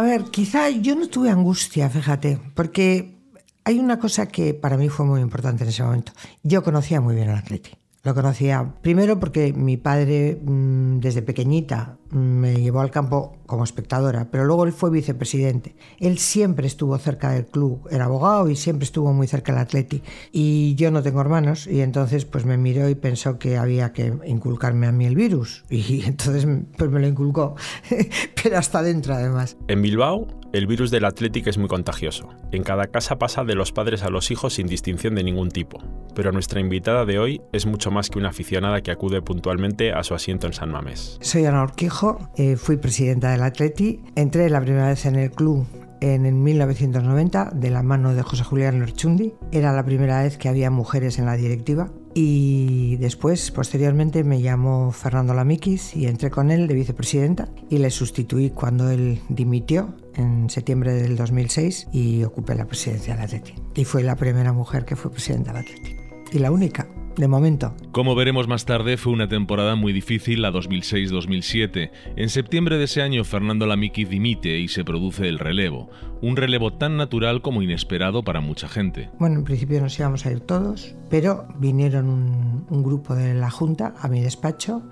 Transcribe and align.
A 0.00 0.02
ver, 0.02 0.30
quizá 0.30 0.70
yo 0.70 0.94
no 0.96 1.08
tuve 1.10 1.28
angustia, 1.28 1.90
fíjate, 1.90 2.40
porque 2.54 3.18
hay 3.64 3.78
una 3.78 3.98
cosa 3.98 4.28
que 4.28 4.54
para 4.54 4.78
mí 4.78 4.88
fue 4.88 5.04
muy 5.04 5.20
importante 5.20 5.62
en 5.62 5.68
ese 5.68 5.82
momento. 5.82 6.12
Yo 6.42 6.62
conocía 6.62 7.02
muy 7.02 7.14
bien 7.14 7.28
al 7.28 7.36
Atleti. 7.36 7.72
Lo 8.02 8.14
conocía 8.14 8.76
primero 8.80 9.20
porque 9.20 9.52
mi 9.52 9.76
padre 9.76 10.40
mm, 10.42 11.00
desde 11.00 11.20
pequeñita 11.20 11.98
mm, 12.10 12.16
me 12.16 12.54
llevó 12.54 12.80
al 12.80 12.90
campo 12.90 13.36
como 13.44 13.62
espectadora, 13.62 14.30
pero 14.30 14.46
luego 14.46 14.64
él 14.64 14.72
fue 14.72 14.90
vicepresidente. 14.90 15.76
Él 15.98 16.16
siempre 16.16 16.66
estuvo 16.66 16.96
cerca 16.96 17.32
del 17.32 17.44
club, 17.44 17.86
era 17.90 18.06
abogado 18.06 18.48
y 18.48 18.56
siempre 18.56 18.84
estuvo 18.84 19.12
muy 19.12 19.26
cerca 19.26 19.52
del 19.52 19.60
Atleti. 19.60 20.02
Y 20.32 20.74
yo 20.76 20.90
no 20.90 21.02
tengo 21.02 21.20
hermanos 21.20 21.66
y 21.66 21.82
entonces 21.82 22.24
pues 22.24 22.46
me 22.46 22.56
miró 22.56 22.88
y 22.88 22.94
pensó 22.94 23.38
que 23.38 23.58
había 23.58 23.92
que 23.92 24.14
inculcarme 24.24 24.86
a 24.86 24.92
mí 24.92 25.04
el 25.04 25.14
virus 25.14 25.66
y 25.70 26.02
entonces 26.06 26.46
pues 26.78 26.90
me 26.90 27.00
lo 27.00 27.06
inculcó, 27.06 27.54
pero 28.42 28.56
hasta 28.56 28.82
dentro 28.82 29.12
además. 29.12 29.58
En 29.68 29.82
Bilbao 29.82 30.40
el 30.52 30.66
virus 30.66 30.90
del 30.90 31.04
Athletic 31.04 31.46
es 31.46 31.58
muy 31.58 31.68
contagioso. 31.68 32.28
En 32.50 32.64
cada 32.64 32.88
casa 32.88 33.20
pasa 33.20 33.44
de 33.44 33.54
los 33.54 33.70
padres 33.70 34.02
a 34.02 34.10
los 34.10 34.32
hijos 34.32 34.54
sin 34.54 34.66
distinción 34.66 35.14
de 35.14 35.22
ningún 35.22 35.48
tipo. 35.48 35.78
Pero 36.12 36.32
nuestra 36.32 36.58
invitada 36.58 37.04
de 37.04 37.20
hoy 37.20 37.40
es 37.52 37.66
mucho 37.66 37.89
más 37.90 38.10
que 38.10 38.18
una 38.18 38.30
aficionada 38.30 38.80
que 38.80 38.90
acude 38.90 39.22
puntualmente 39.22 39.92
a 39.92 40.02
su 40.02 40.14
asiento 40.14 40.46
en 40.46 40.52
San 40.52 40.70
Mamés. 40.70 41.18
Soy 41.20 41.44
Ana 41.44 41.62
Orquijo, 41.62 42.18
eh, 42.36 42.56
fui 42.56 42.76
presidenta 42.76 43.30
del 43.30 43.42
Atleti, 43.42 44.00
entré 44.16 44.48
la 44.50 44.60
primera 44.60 44.88
vez 44.88 45.06
en 45.06 45.16
el 45.16 45.30
club 45.30 45.66
en 46.00 46.42
1990 46.42 47.50
de 47.54 47.70
la 47.70 47.82
mano 47.82 48.14
de 48.14 48.22
José 48.22 48.44
Julián 48.44 48.80
Lorchundi. 48.80 49.34
Era 49.52 49.72
la 49.72 49.84
primera 49.84 50.22
vez 50.22 50.38
que 50.38 50.48
había 50.48 50.70
mujeres 50.70 51.18
en 51.18 51.26
la 51.26 51.36
directiva. 51.36 51.90
Y 52.12 52.96
después, 52.96 53.50
posteriormente, 53.52 54.24
me 54.24 54.42
llamó 54.42 54.90
Fernando 54.90 55.32
Lamiquis 55.32 55.94
y 55.94 56.06
entré 56.06 56.30
con 56.30 56.50
él 56.50 56.66
de 56.66 56.74
vicepresidenta 56.74 57.48
y 57.68 57.78
le 57.78 57.90
sustituí 57.90 58.50
cuando 58.50 58.90
él 58.90 59.20
dimitió 59.28 59.94
en 60.14 60.50
septiembre 60.50 60.94
del 60.94 61.16
2006 61.16 61.88
y 61.92 62.24
ocupé 62.24 62.56
la 62.56 62.66
presidencia 62.66 63.14
del 63.14 63.24
Atleti. 63.24 63.54
Y 63.76 63.84
fue 63.84 64.02
la 64.02 64.16
primera 64.16 64.52
mujer 64.52 64.84
que 64.84 64.96
fue 64.96 65.12
presidenta 65.12 65.52
del 65.52 65.62
Atleti. 65.62 65.96
Y 66.32 66.38
la 66.40 66.50
única 66.50 66.88
de 67.20 67.28
momento. 67.28 67.74
Como 67.92 68.14
veremos 68.14 68.48
más 68.48 68.64
tarde, 68.64 68.96
fue 68.96 69.12
una 69.12 69.28
temporada 69.28 69.76
muy 69.76 69.92
difícil 69.92 70.42
la 70.42 70.50
2006-2007. 70.50 71.90
En 72.16 72.28
septiembre 72.30 72.78
de 72.78 72.84
ese 72.84 73.02
año, 73.02 73.22
Fernando 73.24 73.66
Lamiki 73.66 74.04
dimite 74.04 74.58
y 74.58 74.68
se 74.68 74.84
produce 74.84 75.28
el 75.28 75.38
relevo. 75.38 75.90
Un 76.22 76.36
relevo 76.36 76.72
tan 76.72 76.96
natural 76.96 77.42
como 77.42 77.62
inesperado 77.62 78.24
para 78.24 78.40
mucha 78.40 78.68
gente. 78.68 79.10
Bueno, 79.18 79.36
en 79.36 79.44
principio 79.44 79.80
nos 79.80 79.98
íbamos 79.98 80.26
a 80.26 80.32
ir 80.32 80.40
todos, 80.40 80.94
pero 81.08 81.46
vinieron 81.58 82.08
un, 82.08 82.66
un 82.68 82.82
grupo 82.82 83.14
de 83.14 83.34
la 83.34 83.50
Junta 83.50 83.94
a 84.00 84.08
mi 84.08 84.20
despacho 84.20 84.82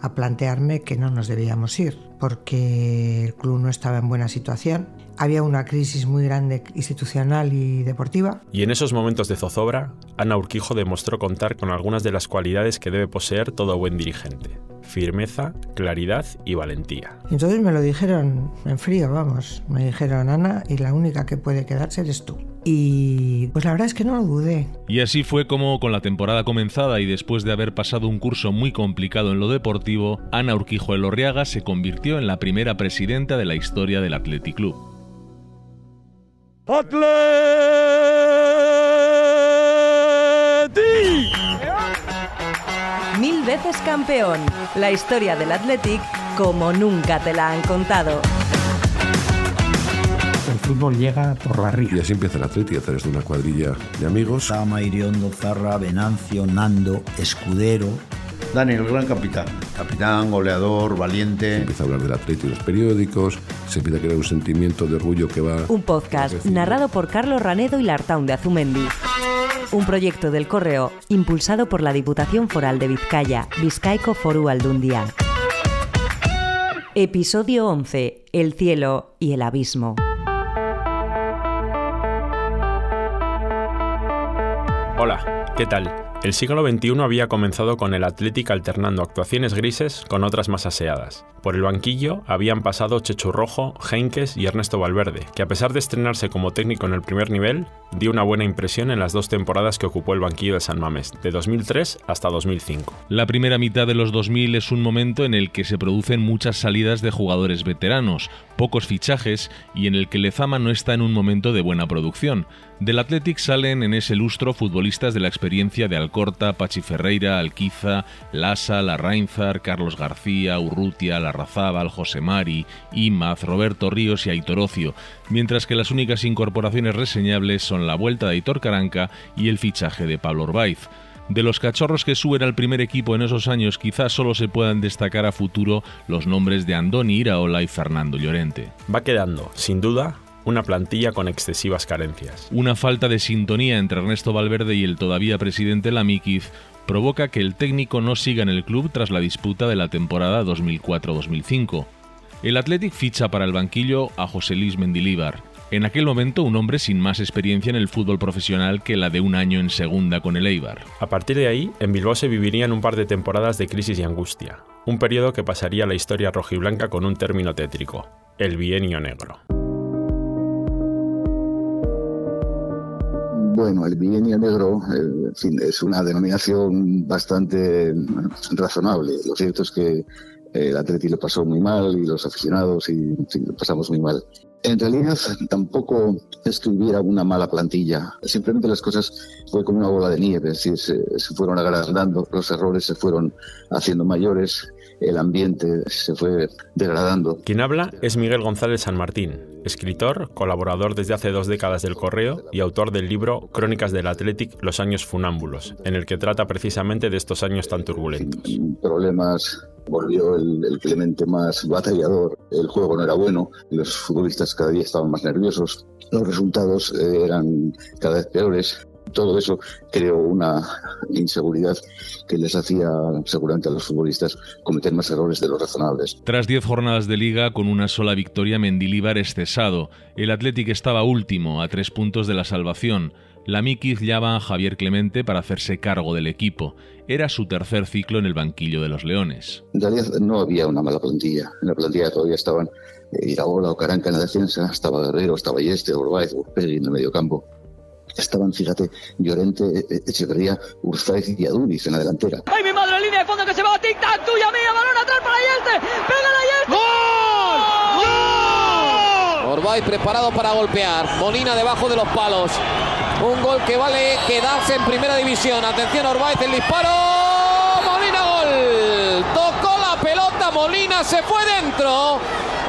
a 0.00 0.14
plantearme 0.14 0.82
que 0.82 0.96
no 0.96 1.10
nos 1.10 1.28
debíamos 1.28 1.78
ir, 1.78 1.98
porque 2.18 3.24
el 3.24 3.34
club 3.34 3.60
no 3.60 3.68
estaba 3.68 3.98
en 3.98 4.08
buena 4.08 4.28
situación 4.28 4.88
había 5.18 5.42
una 5.42 5.64
crisis 5.64 6.06
muy 6.06 6.24
grande 6.24 6.62
institucional 6.74 7.52
y 7.52 7.82
deportiva. 7.82 8.40
Y 8.52 8.62
en 8.62 8.70
esos 8.70 8.92
momentos 8.92 9.28
de 9.28 9.36
zozobra, 9.36 9.92
Ana 10.16 10.36
Urquijo 10.36 10.74
demostró 10.74 11.18
contar 11.18 11.56
con 11.56 11.70
algunas 11.70 12.02
de 12.02 12.12
las 12.12 12.28
cualidades 12.28 12.78
que 12.78 12.90
debe 12.90 13.08
poseer 13.08 13.52
todo 13.52 13.78
buen 13.78 13.96
dirigente. 13.96 14.58
Firmeza, 14.82 15.54
claridad 15.74 16.26
y 16.44 16.54
valentía. 16.54 17.18
Entonces 17.30 17.60
me 17.60 17.72
lo 17.72 17.80
dijeron 17.80 18.50
en 18.64 18.78
frío, 18.78 19.10
vamos. 19.10 19.62
Me 19.68 19.86
dijeron, 19.86 20.28
Ana, 20.28 20.64
y 20.68 20.76
la 20.78 20.92
única 20.92 21.24
que 21.24 21.36
puede 21.36 21.64
quedarse 21.66 22.00
eres 22.02 22.24
tú. 22.24 22.38
Y 22.64 23.48
pues 23.48 23.64
la 23.64 23.72
verdad 23.72 23.86
es 23.86 23.94
que 23.94 24.04
no 24.04 24.16
lo 24.16 24.22
dudé. 24.22 24.68
Y 24.88 25.00
así 25.00 25.22
fue 25.22 25.46
como, 25.46 25.80
con 25.80 25.92
la 25.92 26.00
temporada 26.00 26.44
comenzada 26.44 27.00
y 27.00 27.06
después 27.06 27.44
de 27.44 27.52
haber 27.52 27.74
pasado 27.74 28.08
un 28.08 28.18
curso 28.18 28.52
muy 28.52 28.72
complicado 28.72 29.32
en 29.32 29.40
lo 29.40 29.48
deportivo, 29.48 30.20
Ana 30.30 30.54
Urquijo 30.54 30.94
Elorriaga 30.94 31.44
se 31.44 31.62
convirtió 31.62 32.18
en 32.18 32.26
la 32.26 32.38
primera 32.38 32.76
presidenta 32.76 33.36
de 33.36 33.46
la 33.46 33.54
historia 33.54 34.00
del 34.00 34.14
Athletic 34.14 34.56
Club. 34.56 34.91
¡Atleti! 36.64 37.02
Mil 43.18 43.42
veces 43.44 43.76
campeón. 43.84 44.38
La 44.76 44.92
historia 44.92 45.34
del 45.34 45.50
Athletic 45.50 46.00
como 46.36 46.72
nunca 46.72 47.18
te 47.18 47.34
la 47.34 47.50
han 47.50 47.62
contado. 47.62 48.22
El 50.52 50.58
fútbol 50.60 50.96
llega 50.96 51.34
por 51.34 51.60
barriga. 51.60 51.96
Y 51.96 52.00
así 52.00 52.12
empieza 52.12 52.38
el 52.38 52.44
Atleti 52.44 52.76
a 52.76 52.80
través 52.80 53.02
de 53.02 53.10
una 53.10 53.22
cuadrilla 53.22 53.72
de 53.98 54.06
amigos. 54.06 54.44
Sama, 54.44 54.82
Iriondo, 54.82 55.30
Zarra, 55.30 55.78
Venancio, 55.78 56.46
Nando, 56.46 57.02
Escudero, 57.18 57.88
Dani, 58.54 58.74
el 58.74 58.84
gran 58.84 59.06
capitán. 59.06 59.46
Capitán, 59.76 60.30
goleador, 60.30 60.96
valiente. 60.96 61.50
Se 61.50 61.60
empieza 61.60 61.82
a 61.82 61.86
hablar 61.86 62.02
del 62.02 62.12
atleta 62.12 62.46
y 62.46 62.50
los 62.50 62.58
periódicos, 62.60 63.38
se 63.68 63.78
empieza 63.78 63.98
a 63.98 64.00
crear 64.02 64.16
un 64.16 64.24
sentimiento 64.24 64.86
de 64.86 64.96
orgullo 64.96 65.28
que 65.28 65.40
va... 65.40 65.64
Un 65.68 65.82
podcast 65.82 66.44
narrado 66.44 66.88
por 66.88 67.08
Carlos 67.08 67.40
Ranedo 67.40 67.80
y 67.80 67.82
Lartaun 67.82 68.26
de 68.26 68.34
Azumendi. 68.34 68.86
Un 69.72 69.86
proyecto 69.86 70.30
del 70.30 70.48
Correo 70.48 70.92
impulsado 71.08 71.66
por 71.66 71.80
la 71.80 71.94
Diputación 71.94 72.48
Foral 72.48 72.78
de 72.78 72.88
Vizcaya, 72.88 73.48
Vizcaico 73.62 74.12
Foru 74.12 74.50
Aldundia. 74.50 75.06
Episodio 76.94 77.68
11. 77.68 78.26
El 78.32 78.52
cielo 78.52 79.14
y 79.18 79.32
el 79.32 79.40
abismo. 79.40 79.96
Hola, 84.98 85.24
¿qué 85.56 85.66
tal? 85.66 85.92
El 86.22 86.32
siglo 86.32 86.64
XXI 86.64 87.00
había 87.00 87.26
comenzado 87.26 87.76
con 87.76 87.94
el 87.94 88.04
Athletic 88.04 88.50
alternando 88.52 89.02
actuaciones 89.02 89.54
grises 89.54 90.04
con 90.08 90.22
otras 90.22 90.48
más 90.48 90.66
aseadas. 90.66 91.26
Por 91.42 91.56
el 91.56 91.62
banquillo 91.62 92.22
habían 92.28 92.62
pasado 92.62 93.00
Chechu 93.00 93.32
Rojo, 93.32 93.74
Heinkes 93.90 94.36
y 94.36 94.46
Ernesto 94.46 94.78
Valverde, 94.78 95.26
que 95.34 95.42
a 95.42 95.48
pesar 95.48 95.72
de 95.72 95.80
estrenarse 95.80 96.28
como 96.28 96.52
técnico 96.52 96.86
en 96.86 96.94
el 96.94 97.02
primer 97.02 97.30
nivel, 97.30 97.66
dio 97.90 98.12
una 98.12 98.22
buena 98.22 98.44
impresión 98.44 98.92
en 98.92 99.00
las 99.00 99.12
dos 99.12 99.28
temporadas 99.28 99.78
que 99.78 99.86
ocupó 99.86 100.14
el 100.14 100.20
banquillo 100.20 100.54
de 100.54 100.60
San 100.60 100.78
Mamés, 100.78 101.12
de 101.20 101.32
2003 101.32 101.98
hasta 102.06 102.28
2005. 102.28 102.94
La 103.08 103.26
primera 103.26 103.58
mitad 103.58 103.88
de 103.88 103.94
los 103.94 104.12
2000 104.12 104.54
es 104.54 104.70
un 104.70 104.80
momento 104.80 105.24
en 105.24 105.34
el 105.34 105.50
que 105.50 105.64
se 105.64 105.76
producen 105.76 106.20
muchas 106.20 106.56
salidas 106.56 107.02
de 107.02 107.10
jugadores 107.10 107.64
veteranos, 107.64 108.30
pocos 108.56 108.86
fichajes 108.86 109.50
y 109.74 109.88
en 109.88 109.96
el 109.96 110.08
que 110.08 110.18
Lezama 110.18 110.60
no 110.60 110.70
está 110.70 110.94
en 110.94 111.02
un 111.02 111.12
momento 111.12 111.52
de 111.52 111.62
buena 111.62 111.88
producción. 111.88 112.46
Del 112.82 112.98
Athletic 112.98 113.38
salen 113.38 113.84
en 113.84 113.94
ese 113.94 114.16
lustro 114.16 114.54
futbolistas 114.54 115.14
de 115.14 115.20
la 115.20 115.28
experiencia 115.28 115.86
de 115.86 115.96
Alcorta, 115.96 116.54
Pachi 116.54 116.80
Ferreira, 116.80 117.38
Alquiza, 117.38 118.04
Lasa, 118.32 118.82
Larrainzar, 118.82 119.62
Carlos 119.62 119.96
García, 119.96 120.58
Urrutia, 120.58 121.20
Larrazábal, 121.20 121.88
José 121.88 122.20
Mari, 122.20 122.66
Imaz, 122.90 123.44
Roberto 123.44 123.88
Ríos 123.88 124.26
y 124.26 124.30
Aitor 124.30 124.58
Ocio, 124.58 124.96
mientras 125.30 125.68
que 125.68 125.76
las 125.76 125.92
únicas 125.92 126.24
incorporaciones 126.24 126.96
reseñables 126.96 127.62
son 127.62 127.86
la 127.86 127.94
vuelta 127.94 128.26
de 128.26 128.32
Aitor 128.32 128.60
Caranca 128.60 129.10
y 129.36 129.48
el 129.48 129.58
fichaje 129.58 130.04
de 130.04 130.18
Pablo 130.18 130.42
Orbaiz. 130.42 130.88
De 131.28 131.44
los 131.44 131.60
cachorros 131.60 132.04
que 132.04 132.16
suben 132.16 132.42
al 132.42 132.56
primer 132.56 132.80
equipo 132.80 133.14
en 133.14 133.22
esos 133.22 133.46
años, 133.46 133.78
quizás 133.78 134.12
solo 134.12 134.34
se 134.34 134.48
puedan 134.48 134.80
destacar 134.80 135.24
a 135.24 135.30
futuro 135.30 135.84
los 136.08 136.26
nombres 136.26 136.66
de 136.66 136.74
Andoni 136.74 137.14
Iraola 137.14 137.62
y 137.62 137.68
Fernando 137.68 138.18
Llorente. 138.18 138.72
Va 138.92 139.04
quedando, 139.04 139.52
sin 139.54 139.80
duda, 139.80 140.16
una 140.44 140.62
plantilla 140.62 141.12
con 141.12 141.28
excesivas 141.28 141.86
carencias. 141.86 142.48
Una 142.50 142.76
falta 142.76 143.08
de 143.08 143.18
sintonía 143.18 143.78
entre 143.78 144.00
Ernesto 144.00 144.32
Valverde 144.32 144.74
y 144.74 144.84
el 144.84 144.96
todavía 144.96 145.38
presidente 145.38 145.90
Lamiquiz 145.90 146.50
provoca 146.86 147.28
que 147.28 147.40
el 147.40 147.54
técnico 147.54 148.00
no 148.00 148.16
siga 148.16 148.42
en 148.42 148.48
el 148.48 148.64
club 148.64 148.90
tras 148.92 149.10
la 149.10 149.20
disputa 149.20 149.68
de 149.68 149.76
la 149.76 149.88
temporada 149.88 150.44
2004-2005. 150.44 151.86
El 152.42 152.56
Athletic 152.56 152.92
ficha 152.92 153.28
para 153.28 153.44
el 153.44 153.52
banquillo 153.52 154.10
a 154.16 154.26
José 154.26 154.56
Luis 154.56 154.76
Mendilíbar, 154.76 155.42
en 155.72 155.86
aquel 155.86 156.04
momento 156.04 156.42
un 156.42 156.54
hombre 156.56 156.78
sin 156.78 157.00
más 157.00 157.18
experiencia 157.18 157.70
en 157.70 157.76
el 157.76 157.88
fútbol 157.88 158.18
profesional 158.18 158.82
que 158.82 158.96
la 158.96 159.08
de 159.08 159.22
un 159.22 159.34
año 159.34 159.58
en 159.58 159.70
segunda 159.70 160.20
con 160.20 160.36
el 160.36 160.46
Eibar. 160.46 160.82
A 161.00 161.06
partir 161.06 161.38
de 161.38 161.48
ahí, 161.48 161.70
en 161.80 161.92
Bilbao 161.92 162.14
se 162.14 162.28
vivirían 162.28 162.72
un 162.72 162.82
par 162.82 162.94
de 162.94 163.06
temporadas 163.06 163.56
de 163.56 163.66
crisis 163.66 163.98
y 163.98 164.02
angustia, 164.02 164.58
un 164.84 164.98
periodo 164.98 165.32
que 165.32 165.44
pasaría 165.44 165.84
a 165.84 165.86
la 165.86 165.94
historia 165.94 166.30
rojiblanca 166.30 166.88
con 166.88 167.06
un 167.06 167.16
término 167.16 167.54
tétrico, 167.54 168.06
el 168.38 168.58
bienio 168.58 169.00
negro. 169.00 169.51
Bueno, 173.54 173.84
el 173.84 173.96
bienio 173.96 174.38
negro 174.38 174.80
eh, 174.94 175.32
es 175.60 175.82
una 175.82 176.02
denominación 176.02 177.06
bastante 177.06 177.94
razonable. 178.52 179.12
Lo 179.26 179.36
cierto 179.36 179.60
es 179.62 179.70
que 179.70 179.98
eh, 179.98 180.04
el 180.52 180.76
Atleti 180.76 181.08
lo 181.08 181.18
pasó 181.18 181.44
muy 181.44 181.60
mal 181.60 181.98
y 181.98 182.06
los 182.06 182.24
aficionados 182.24 182.88
y 182.88 183.14
lo 183.44 183.54
pasamos 183.54 183.90
muy 183.90 184.00
mal. 184.00 184.24
En 184.64 184.78
realidad 184.78 185.18
tampoco 185.48 186.16
es 186.44 186.60
que 186.60 186.68
hubiera 186.68 187.00
una 187.00 187.24
mala 187.24 187.48
plantilla, 187.48 188.14
simplemente 188.22 188.68
las 188.68 188.80
cosas 188.80 189.12
fue 189.50 189.64
como 189.64 189.78
una 189.78 189.88
bola 189.88 190.08
de 190.08 190.20
nieve, 190.20 190.54
se, 190.54 190.76
se 190.76 191.34
fueron 191.34 191.58
agrandando, 191.58 192.28
los 192.30 192.50
errores 192.50 192.84
se 192.84 192.94
fueron 192.94 193.34
haciendo 193.70 194.04
mayores, 194.04 194.72
el 195.00 195.18
ambiente 195.18 195.82
se 195.88 196.14
fue 196.14 196.48
degradando. 196.74 197.38
Quien 197.44 197.60
habla 197.60 197.90
es 198.02 198.16
Miguel 198.16 198.42
González 198.42 198.82
San 198.82 198.96
Martín, 198.96 199.40
escritor, 199.64 200.30
colaborador 200.32 200.94
desde 200.94 201.14
hace 201.14 201.30
dos 201.30 201.46
décadas 201.46 201.82
del 201.82 201.96
Correo 201.96 202.44
y 202.52 202.60
autor 202.60 202.92
del 202.92 203.08
libro 203.08 203.48
Crónicas 203.52 203.92
del 203.92 204.06
Athletic, 204.06 204.62
Los 204.62 204.80
años 204.80 205.04
funámbulos, 205.04 205.74
en 205.84 205.96
el 205.96 206.06
que 206.06 206.18
trata 206.18 206.46
precisamente 206.46 207.10
de 207.10 207.16
estos 207.16 207.42
años 207.42 207.68
tan 207.68 207.84
turbulentos. 207.84 208.42
Problemas 208.80 209.66
volvió 209.88 210.36
el, 210.36 210.78
Clemente 210.80 211.26
más 211.26 211.66
batallador, 211.66 212.38
el 212.50 212.66
juego 212.66 212.96
no 212.96 213.04
era 213.04 213.14
bueno, 213.14 213.50
los 213.70 213.96
futbolistas 213.96 214.51
cada 214.54 214.70
día 214.70 214.82
estaban 214.82 215.10
más 215.10 215.24
nerviosos, 215.24 215.86
los 216.12 216.26
resultados 216.26 216.92
eh, 216.94 217.24
eran 217.24 217.72
cada 217.98 218.16
vez 218.16 218.26
peores. 218.26 218.86
Todo 219.12 219.36
eso 219.38 219.58
creó 219.90 220.16
una 220.16 220.62
inseguridad 221.10 221.76
que 222.28 222.38
les 222.38 222.54
hacía 222.54 222.88
seguramente 223.26 223.68
a 223.68 223.72
los 223.72 223.84
futbolistas 223.84 224.38
cometer 224.62 224.92
más 224.94 225.10
errores 225.10 225.40
de 225.40 225.48
los 225.48 225.60
razonables. 225.60 226.18
Tras 226.24 226.46
10 226.46 226.64
jornadas 226.64 227.06
de 227.08 227.16
liga, 227.16 227.52
con 227.52 227.68
una 227.68 227.88
sola 227.88 228.14
victoria, 228.14 228.58
Mendilíbar 228.58 229.18
es 229.18 229.34
cesado. 229.34 229.90
El 230.16 230.30
Athletic 230.30 230.68
estaba 230.68 231.02
último, 231.02 231.62
a 231.62 231.68
tres 231.68 231.90
puntos 231.90 232.26
de 232.26 232.34
la 232.34 232.44
salvación. 232.44 233.12
La 233.44 233.60
Mikiz 233.60 234.00
llama 234.00 234.36
a 234.36 234.40
Javier 234.40 234.76
Clemente 234.76 235.24
para 235.24 235.40
hacerse 235.40 235.78
cargo 235.78 236.14
del 236.14 236.28
equipo. 236.28 236.76
Era 237.08 237.28
su 237.28 237.46
tercer 237.46 237.86
ciclo 237.86 238.18
en 238.18 238.26
el 238.26 238.34
banquillo 238.34 238.80
de 238.80 238.88
los 238.88 239.04
Leones. 239.04 239.64
En 239.74 239.80
realidad 239.80 240.06
no 240.20 240.40
había 240.40 240.68
una 240.68 240.80
mala 240.80 241.00
plantilla. 241.00 241.50
En 241.60 241.68
la 241.68 241.74
plantilla 241.74 242.10
todavía 242.10 242.36
estaban 242.36 242.68
Iraola 243.20 243.70
o 243.70 243.76
Caranca 243.76 244.08
en 244.08 244.14
la 244.14 244.22
defensa, 244.22 244.68
estaba 244.72 245.02
Guerrero, 245.02 245.34
estaba 245.34 245.60
Yeste, 245.60 245.92
Orbáez, 245.94 246.32
Urpegui 246.32 246.76
en 246.76 246.84
el 246.84 246.90
mediocampo. 246.90 247.44
Estaban, 248.16 248.52
fíjate, 248.52 248.90
Llorente, 249.18 249.64
eh, 249.64 250.02
Echeverría, 250.06 250.58
Urzaiz 250.82 251.28
y 251.28 251.46
Aduriz 251.46 251.86
en 251.86 251.92
la 251.92 251.98
delantera. 251.98 252.42
¡Ay, 252.46 252.62
mi 252.62 252.72
madre, 252.72 253.00
línea 253.00 253.20
de 253.20 253.26
fondo 253.26 253.44
que 253.46 253.54
se 253.54 253.62
va! 253.62 253.80
¡Tic-tac! 253.80 254.24
¡Tuya 254.24 254.50
mía! 254.50 254.72
¡Balón 254.74 254.96
atrás 255.00 255.18
para 255.22 255.36
Yeste! 255.36 255.80
¡Pégala, 256.08 256.40
Yeste! 256.50 256.72
¡Gol! 256.72 257.60
¡Gol! 257.96 259.52
Orbáez 259.52 259.84
preparado 259.84 260.30
para 260.30 260.52
golpear. 260.52 261.18
Molina 261.18 261.54
debajo 261.54 261.88
de 261.88 261.96
los 261.96 262.08
palos. 262.08 262.50
Un 263.22 263.42
gol 263.42 263.62
que 263.64 263.76
vale 263.76 264.18
quedarse 264.26 264.74
en 264.74 264.84
primera 264.84 265.16
división. 265.16 265.64
Atención, 265.64 266.06
Orbáez, 266.06 266.40
el 266.42 266.52
disparo. 266.52 266.88
Molina, 267.84 268.22
gol. 268.22 269.24
Tocó 269.32 269.78
la 269.78 270.00
pelota, 270.02 270.50
Molina 270.50 271.04
se 271.04 271.22
fue 271.22 271.40
dentro. 271.46 272.20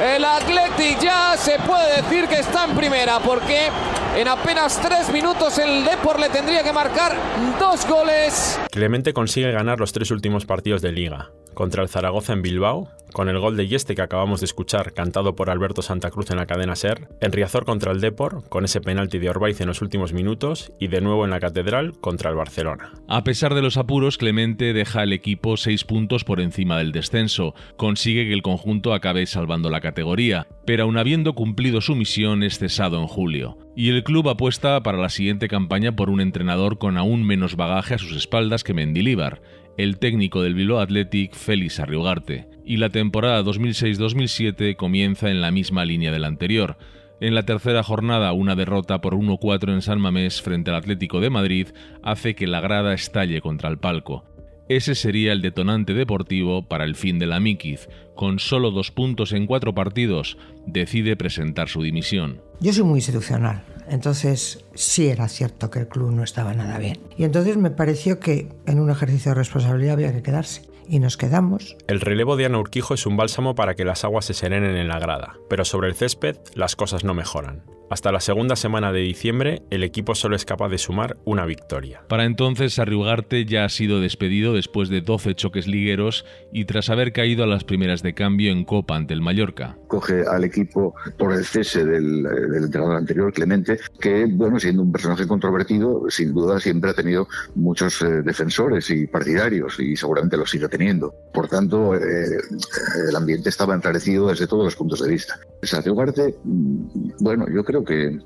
El 0.02 0.24
Athletic 0.24 0.98
ya 1.00 1.36
se 1.36 1.58
puede 1.60 2.02
decir 2.02 2.26
que 2.26 2.40
está 2.40 2.64
en 2.64 2.74
primera 2.74 3.20
porque 3.20 3.70
en 4.16 4.28
apenas 4.28 4.80
tres 4.80 5.12
minutos 5.12 5.58
el 5.58 5.84
Depor 5.84 6.20
le 6.20 6.28
tendría 6.28 6.62
que 6.62 6.72
marcar 6.72 7.16
dos 7.58 7.86
goles. 7.86 8.60
Clemente 8.70 9.12
consigue 9.12 9.50
ganar 9.50 9.80
los 9.80 9.92
tres 9.92 10.10
últimos 10.10 10.46
partidos 10.46 10.82
de 10.82 10.92
liga. 10.92 11.30
Contra 11.54 11.82
el 11.82 11.88
Zaragoza 11.88 12.32
en 12.32 12.42
Bilbao, 12.42 12.90
con 13.12 13.28
el 13.28 13.38
gol 13.38 13.56
de 13.56 13.68
Yeste 13.68 13.94
que 13.94 14.02
acabamos 14.02 14.40
de 14.40 14.46
escuchar, 14.46 14.92
cantado 14.92 15.36
por 15.36 15.50
Alberto 15.50 15.82
Santa 15.82 16.10
Cruz 16.10 16.30
en 16.30 16.36
la 16.36 16.46
cadena 16.46 16.74
Ser, 16.74 17.08
en 17.20 17.30
Riazor 17.30 17.64
contra 17.64 17.92
el 17.92 18.00
Depor, 18.00 18.48
con 18.48 18.64
ese 18.64 18.80
penalti 18.80 19.20
de 19.20 19.30
Orbaiz 19.30 19.60
en 19.60 19.68
los 19.68 19.80
últimos 19.80 20.12
minutos, 20.12 20.72
y 20.80 20.88
de 20.88 21.00
nuevo 21.00 21.24
en 21.24 21.30
la 21.30 21.38
Catedral 21.38 21.92
contra 22.00 22.30
el 22.30 22.36
Barcelona. 22.36 22.92
A 23.06 23.22
pesar 23.22 23.54
de 23.54 23.62
los 23.62 23.76
apuros, 23.76 24.18
Clemente 24.18 24.72
deja 24.72 25.02
al 25.02 25.12
equipo 25.12 25.56
seis 25.56 25.84
puntos 25.84 26.24
por 26.24 26.40
encima 26.40 26.78
del 26.78 26.90
descenso, 26.90 27.54
consigue 27.76 28.26
que 28.26 28.34
el 28.34 28.42
conjunto 28.42 28.92
acabe 28.92 29.26
salvando 29.26 29.70
la 29.70 29.80
categoría, 29.80 30.48
pero 30.66 30.84
aun 30.84 30.98
habiendo 30.98 31.34
cumplido 31.34 31.80
su 31.80 31.94
misión 31.94 32.42
es 32.42 32.58
cesado 32.58 33.00
en 33.00 33.06
julio. 33.06 33.58
Y 33.76 33.88
el 33.88 34.04
club 34.04 34.28
apuesta 34.28 34.80
para 34.82 34.98
la 34.98 35.08
siguiente 35.08 35.48
campaña 35.48 35.96
por 35.96 36.08
un 36.08 36.20
entrenador 36.20 36.78
con 36.78 36.96
aún 36.96 37.24
menos 37.26 37.56
bagaje 37.56 37.94
a 37.94 37.98
sus 37.98 38.16
espaldas 38.16 38.62
que 38.62 38.72
Mendilíbar, 38.72 39.42
el 39.76 39.98
técnico 39.98 40.42
del 40.42 40.54
Bilbao 40.54 40.78
Athletic, 40.78 41.34
Félix 41.34 41.80
Arriugarte, 41.80 42.46
y 42.64 42.76
la 42.76 42.90
temporada 42.90 43.42
2006-2007 43.42 44.76
comienza 44.76 45.28
en 45.28 45.40
la 45.40 45.50
misma 45.50 45.84
línea 45.84 46.12
de 46.12 46.20
la 46.20 46.28
anterior. 46.28 46.76
En 47.20 47.34
la 47.34 47.44
tercera 47.44 47.82
jornada, 47.82 48.32
una 48.32 48.54
derrota 48.54 49.00
por 49.00 49.14
1-4 49.14 49.72
en 49.72 49.82
San 49.82 50.00
Mamés 50.00 50.40
frente 50.40 50.70
al 50.70 50.76
Atlético 50.76 51.20
de 51.20 51.30
Madrid 51.30 51.68
hace 52.02 52.36
que 52.36 52.46
la 52.46 52.60
grada 52.60 52.94
estalle 52.94 53.40
contra 53.40 53.68
el 53.70 53.78
palco. 53.78 54.24
Ese 54.68 54.94
sería 54.94 55.32
el 55.32 55.42
detonante 55.42 55.92
deportivo 55.92 56.66
para 56.66 56.84
el 56.84 56.94
fin 56.94 57.18
de 57.18 57.26
la 57.26 57.38
Mikiz. 57.38 57.88
Con 58.14 58.38
solo 58.38 58.70
dos 58.70 58.90
puntos 58.90 59.32
en 59.32 59.46
cuatro 59.46 59.74
partidos, 59.74 60.38
decide 60.66 61.16
presentar 61.16 61.68
su 61.68 61.82
dimisión. 61.82 62.40
Yo 62.60 62.72
soy 62.72 62.84
muy 62.84 62.98
institucional, 62.98 63.62
entonces 63.88 64.64
sí 64.74 65.08
era 65.08 65.28
cierto 65.28 65.70
que 65.70 65.80
el 65.80 65.88
club 65.88 66.12
no 66.12 66.22
estaba 66.22 66.54
nada 66.54 66.78
bien. 66.78 66.98
Y 67.18 67.24
entonces 67.24 67.58
me 67.58 67.70
pareció 67.70 68.20
que 68.20 68.48
en 68.66 68.80
un 68.80 68.90
ejercicio 68.90 69.32
de 69.32 69.34
responsabilidad 69.34 69.94
había 69.94 70.12
que 70.14 70.22
quedarse. 70.22 70.62
Y 70.88 70.98
nos 70.98 71.16
quedamos. 71.16 71.76
El 71.88 72.00
relevo 72.00 72.36
de 72.36 72.46
Ana 72.46 72.58
Urquijo 72.58 72.94
es 72.94 73.06
un 73.06 73.16
bálsamo 73.16 73.54
para 73.54 73.74
que 73.74 73.84
las 73.84 74.04
aguas 74.04 74.26
se 74.26 74.34
serenen 74.34 74.76
en 74.76 74.88
la 74.88 74.98
grada, 74.98 75.34
pero 75.48 75.64
sobre 75.64 75.88
el 75.88 75.94
césped 75.94 76.36
las 76.54 76.76
cosas 76.76 77.04
no 77.04 77.14
mejoran. 77.14 77.62
Hasta 77.94 78.10
la 78.10 78.18
segunda 78.18 78.56
semana 78.56 78.90
de 78.90 78.98
diciembre, 79.02 79.62
el 79.70 79.84
equipo 79.84 80.16
solo 80.16 80.34
es 80.34 80.44
capaz 80.44 80.68
de 80.68 80.78
sumar 80.78 81.16
una 81.24 81.46
victoria. 81.46 82.02
Para 82.08 82.24
entonces, 82.24 82.80
Arriugarte 82.80 83.44
ya 83.44 83.64
ha 83.64 83.68
sido 83.68 84.00
despedido 84.00 84.52
después 84.52 84.88
de 84.88 85.00
12 85.00 85.36
choques 85.36 85.68
ligueros 85.68 86.24
y 86.52 86.64
tras 86.64 86.90
haber 86.90 87.12
caído 87.12 87.44
a 87.44 87.46
las 87.46 87.62
primeras 87.62 88.02
de 88.02 88.12
cambio 88.12 88.50
en 88.50 88.64
Copa 88.64 88.96
ante 88.96 89.14
el 89.14 89.20
Mallorca. 89.20 89.78
Coge 89.86 90.24
al 90.28 90.42
equipo 90.42 90.92
por 91.16 91.34
el 91.34 91.44
cese 91.44 91.84
del, 91.84 92.24
del 92.24 92.64
entrenador 92.64 92.96
anterior, 92.96 93.32
Clemente, 93.32 93.78
que, 94.00 94.26
bueno, 94.26 94.58
siendo 94.58 94.82
un 94.82 94.90
personaje 94.90 95.28
controvertido, 95.28 96.06
sin 96.08 96.34
duda 96.34 96.58
siempre 96.58 96.90
ha 96.90 96.94
tenido 96.94 97.28
muchos 97.54 98.02
eh, 98.02 98.22
defensores 98.22 98.90
y 98.90 99.06
partidarios 99.06 99.78
y 99.78 99.94
seguramente 99.94 100.36
lo 100.36 100.46
sigue 100.46 100.68
teniendo. 100.68 101.14
Por 101.32 101.46
tanto, 101.46 101.94
eh, 101.94 102.00
el 103.08 103.14
ambiente 103.14 103.50
estaba 103.50 103.72
enrarecido 103.72 104.30
desde 104.30 104.48
todos 104.48 104.64
los 104.64 104.74
puntos 104.74 105.00
de 105.00 105.10
vista. 105.10 105.38
Arriugarte, 105.72 106.34
mm, 106.44 107.12
bueno, 107.20 107.46
yo 107.48 107.64
creo 107.64 107.84
que 107.84 108.18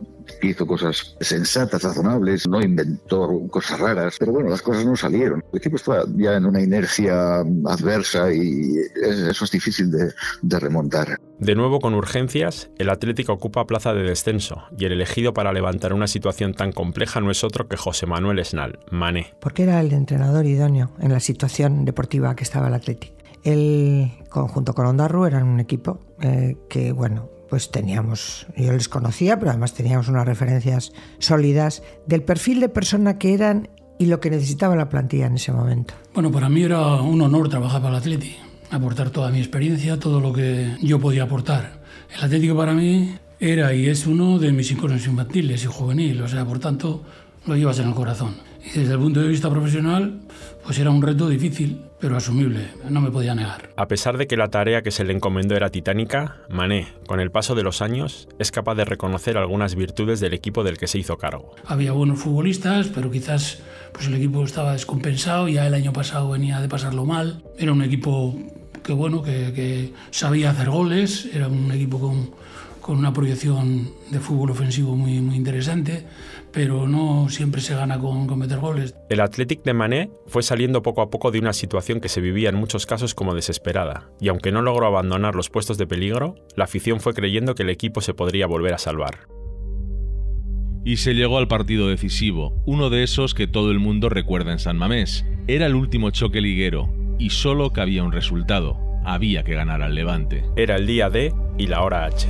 hizo 0.43 0.67
cosas 0.67 1.17
sensatas, 1.21 1.83
razonables, 1.83 2.47
no 2.49 2.61
inventó 2.61 3.47
cosas 3.51 3.81
raras, 3.81 4.17
pero 4.19 4.33
bueno, 4.33 4.51
las 4.51 4.63
cosas 4.63 4.85
no 4.85 4.97
salieron. 4.97 5.45
El 5.53 5.59
equipo 5.59 5.77
estaba 5.77 6.05
ya 6.17 6.35
en 6.35 6.47
una 6.47 6.61
inercia 6.61 7.41
adversa 7.67 8.33
y 8.33 8.77
eso 9.03 9.45
es 9.45 9.51
difícil 9.51 9.91
de, 9.91 10.13
de 10.43 10.61
remontar. 10.61 11.19
De 11.39 11.55
nuevo 11.55 11.79
con 11.79 11.95
urgencias, 11.95 12.71
el 12.79 12.91
Atlético 12.91 13.33
ocupa 13.33 13.67
plaza 13.67 13.95
de 13.95 14.03
descenso 14.03 14.65
y 14.77 14.87
el 14.87 14.93
elegido 14.93 15.33
para 15.33 15.53
levantar 15.53 15.93
una 15.93 16.09
situación 16.09 16.53
tan 16.53 16.73
compleja 16.73 17.21
no 17.21 17.31
es 17.31 17.45
otro 17.45 17.69
que 17.69 17.77
José 17.77 18.07
Manuel 18.07 18.41
Esnal, 18.41 18.81
Mané. 18.91 19.35
Porque 19.41 19.63
era 19.63 19.81
el 19.81 19.93
entrenador 19.93 20.47
idóneo 20.47 20.91
en 21.01 21.13
la 21.13 21.21
situación 21.21 21.85
deportiva 21.85 22.35
que 22.35 22.45
estaba 22.45 22.69
el 22.69 22.75
Atlético. 22.75 23.18
El 23.45 24.11
conjunto 24.29 24.75
con 24.75 24.87
Ondarru 24.87 25.25
eran 25.25 25.47
un 25.47 25.61
equipo 25.61 26.01
eh, 26.21 26.57
que, 26.69 26.93
bueno, 26.93 27.29
pues 27.49 27.71
teníamos, 27.71 28.47
yo 28.57 28.73
les 28.73 28.89
conocía, 28.89 29.39
pero 29.39 29.51
además 29.51 29.75
teníamos 29.75 30.09
unas 30.09 30.27
referencias 30.27 30.93
sólidas 31.19 31.83
del 32.07 32.23
perfil 32.23 32.61
de 32.61 32.69
persona 32.69 33.19
que 33.19 33.35
eran 33.35 33.69
y 33.99 34.07
lo 34.07 34.21
que 34.21 34.31
necesitaba 34.31 34.77
la 34.77 34.89
plantilla 34.89 35.27
en 35.27 35.35
ese 35.35 35.53
momento. 35.53 35.95
Bueno, 36.15 36.31
para 36.31 36.49
mí 36.49 36.63
era 36.63 37.01
un 37.01 37.21
honor 37.21 37.49
trabajar 37.49 37.81
para 37.81 37.95
el 37.95 38.01
Atleti, 38.01 38.37
aportar 38.71 39.11
toda 39.11 39.31
mi 39.31 39.39
experiencia, 39.39 39.99
todo 39.99 40.21
lo 40.21 40.33
que 40.33 40.77
yo 40.81 41.01
podía 41.01 41.25
aportar. 41.25 41.83
El 42.17 42.25
Atlético 42.25 42.57
para 42.57 42.75
mí 42.75 43.17
era 43.41 43.75
y 43.75 43.87
es 43.87 44.07
uno 44.07 44.39
de 44.39 44.53
mis 44.53 44.71
íconos 44.71 45.07
infantiles 45.07 45.65
y 45.65 45.67
juvenil, 45.67 46.21
o 46.23 46.29
sea, 46.29 46.45
por 46.45 46.59
tanto, 46.59 47.03
lo 47.47 47.57
llevas 47.57 47.79
en 47.79 47.89
el 47.89 47.95
corazón. 47.95 48.37
Y 48.65 48.79
desde 48.79 48.95
el 48.95 48.99
punto 49.01 49.21
de 49.21 49.29
vista 49.29 49.51
profesional, 49.51 50.21
pues 50.65 50.79
era 50.79 50.91
un 50.91 51.03
reto 51.03 51.29
difícil, 51.29 51.83
pero 52.01 52.17
asumible, 52.17 52.69
no 52.89 53.01
me 53.01 53.11
podía 53.11 53.35
negar. 53.35 53.71
A 53.77 53.89
pesar 53.89 54.19
de 54.19 54.27
que 54.27 54.37
la 54.37 54.49
tarea 54.49 54.83
que 54.83 54.91
se 54.91 55.05
le 55.05 55.13
encomendó 55.13 55.57
era 55.57 55.71
titánica, 55.71 56.37
Mané, 56.49 56.89
con 57.07 57.21
el 57.21 57.31
paso 57.31 57.55
de 57.55 57.63
los 57.63 57.83
años, 57.83 58.29
es 58.39 58.51
capaz 58.51 58.75
de 58.77 58.85
reconocer 58.85 59.37
algunas 59.37 59.75
virtudes 59.75 60.21
del 60.21 60.35
equipo 60.35 60.65
del 60.65 60.79
que 60.79 60.87
se 60.87 60.99
hizo 60.99 61.17
cargo. 61.17 61.55
Había 61.67 61.93
buenos 61.93 62.21
futbolistas, 62.21 62.89
pero 62.89 63.11
quizás 63.11 63.61
pues 63.93 64.07
el 64.07 64.15
equipo 64.15 64.45
estaba 64.45 64.73
descompensado, 64.73 65.49
ya 65.49 65.67
el 65.67 65.75
año 65.75 65.93
pasado 65.93 66.31
venía 66.31 66.61
de 66.61 66.69
pasarlo 66.69 67.05
mal. 67.05 67.43
Era 67.59 67.73
un 67.73 67.83
equipo 67.83 68.37
que 68.83 68.93
bueno, 68.93 69.23
que, 69.23 69.53
que 69.53 69.93
sabía 70.11 70.51
hacer 70.51 70.71
goles, 70.71 71.29
era 71.35 71.49
un 71.49 71.71
equipo 71.73 71.99
con, 71.99 72.31
con 72.81 72.99
una 72.99 73.13
proyección 73.13 73.91
de 74.11 74.19
fútbol 74.19 74.51
ofensivo 74.51 74.97
muy, 74.97 75.21
muy 75.21 75.37
interesante, 75.37 76.07
pero 76.53 76.89
no 76.89 77.29
siempre 77.29 77.61
se 77.61 77.75
gana 77.75 77.99
con, 77.99 78.27
con 78.27 78.39
meter 78.39 78.59
goles. 78.59 78.95
El 79.09 79.21
Athletic 79.21 79.63
de 79.63 79.75
Mané 79.75 80.11
fue 80.27 80.43
saliendo 80.43 80.83
poco 80.83 81.03
a 81.03 81.11
poco 81.11 81.31
de 81.31 81.39
una 81.39 81.53
situación 81.53 82.01
que 82.01 82.09
se 82.09 82.21
vivía 82.21 82.49
en 82.49 82.57
muchos 82.57 82.87
casos 82.87 83.15
como 83.15 83.35
desesperada, 83.35 84.11
y 84.21 84.29
aunque 84.29 84.53
no 84.53 84.63
logró 84.63 84.87
abandonar 84.87 85.35
los 85.35 85.51
puestos 85.51 85.79
de 85.79 85.87
peligro, 85.87 86.35
la 86.57 86.65
afición 86.65 87.01
fue 87.01 87.15
creyendo 87.15 87.55
que 87.55 87.63
el 87.63 87.71
equipo 87.71 88.01
se 88.01 88.15
podría 88.15 88.47
volver 88.47 88.75
a 88.75 88.79
salvar. 88.79 89.29
Y 90.85 90.97
se 90.97 91.15
llegó 91.15 91.39
al 91.39 91.49
partido 91.49 91.89
decisivo, 91.89 92.63
uno 92.65 92.89
de 92.89 93.03
esos 93.03 93.35
que 93.35 93.47
todo 93.47 93.71
el 93.71 93.79
mundo 93.79 94.09
recuerda 94.09 94.53
en 94.53 94.59
San 94.59 94.79
Mamés. 94.79 95.27
Era 95.47 95.67
el 95.67 95.75
último 95.75 96.11
choque 96.11 96.41
liguero, 96.41 96.89
y 97.19 97.31
solo 97.31 97.71
cabía 97.71 98.05
un 98.05 98.13
resultado. 98.13 98.79
Había 99.05 99.43
que 99.43 99.55
ganar 99.55 99.83
al 99.83 99.95
Levante. 99.95 100.45
Era 100.57 100.77
el 100.77 100.87
día 100.87 101.11
D 101.11 101.33
y 101.57 101.67
la 101.67 101.83
hora 101.83 102.05
H. 102.07 102.29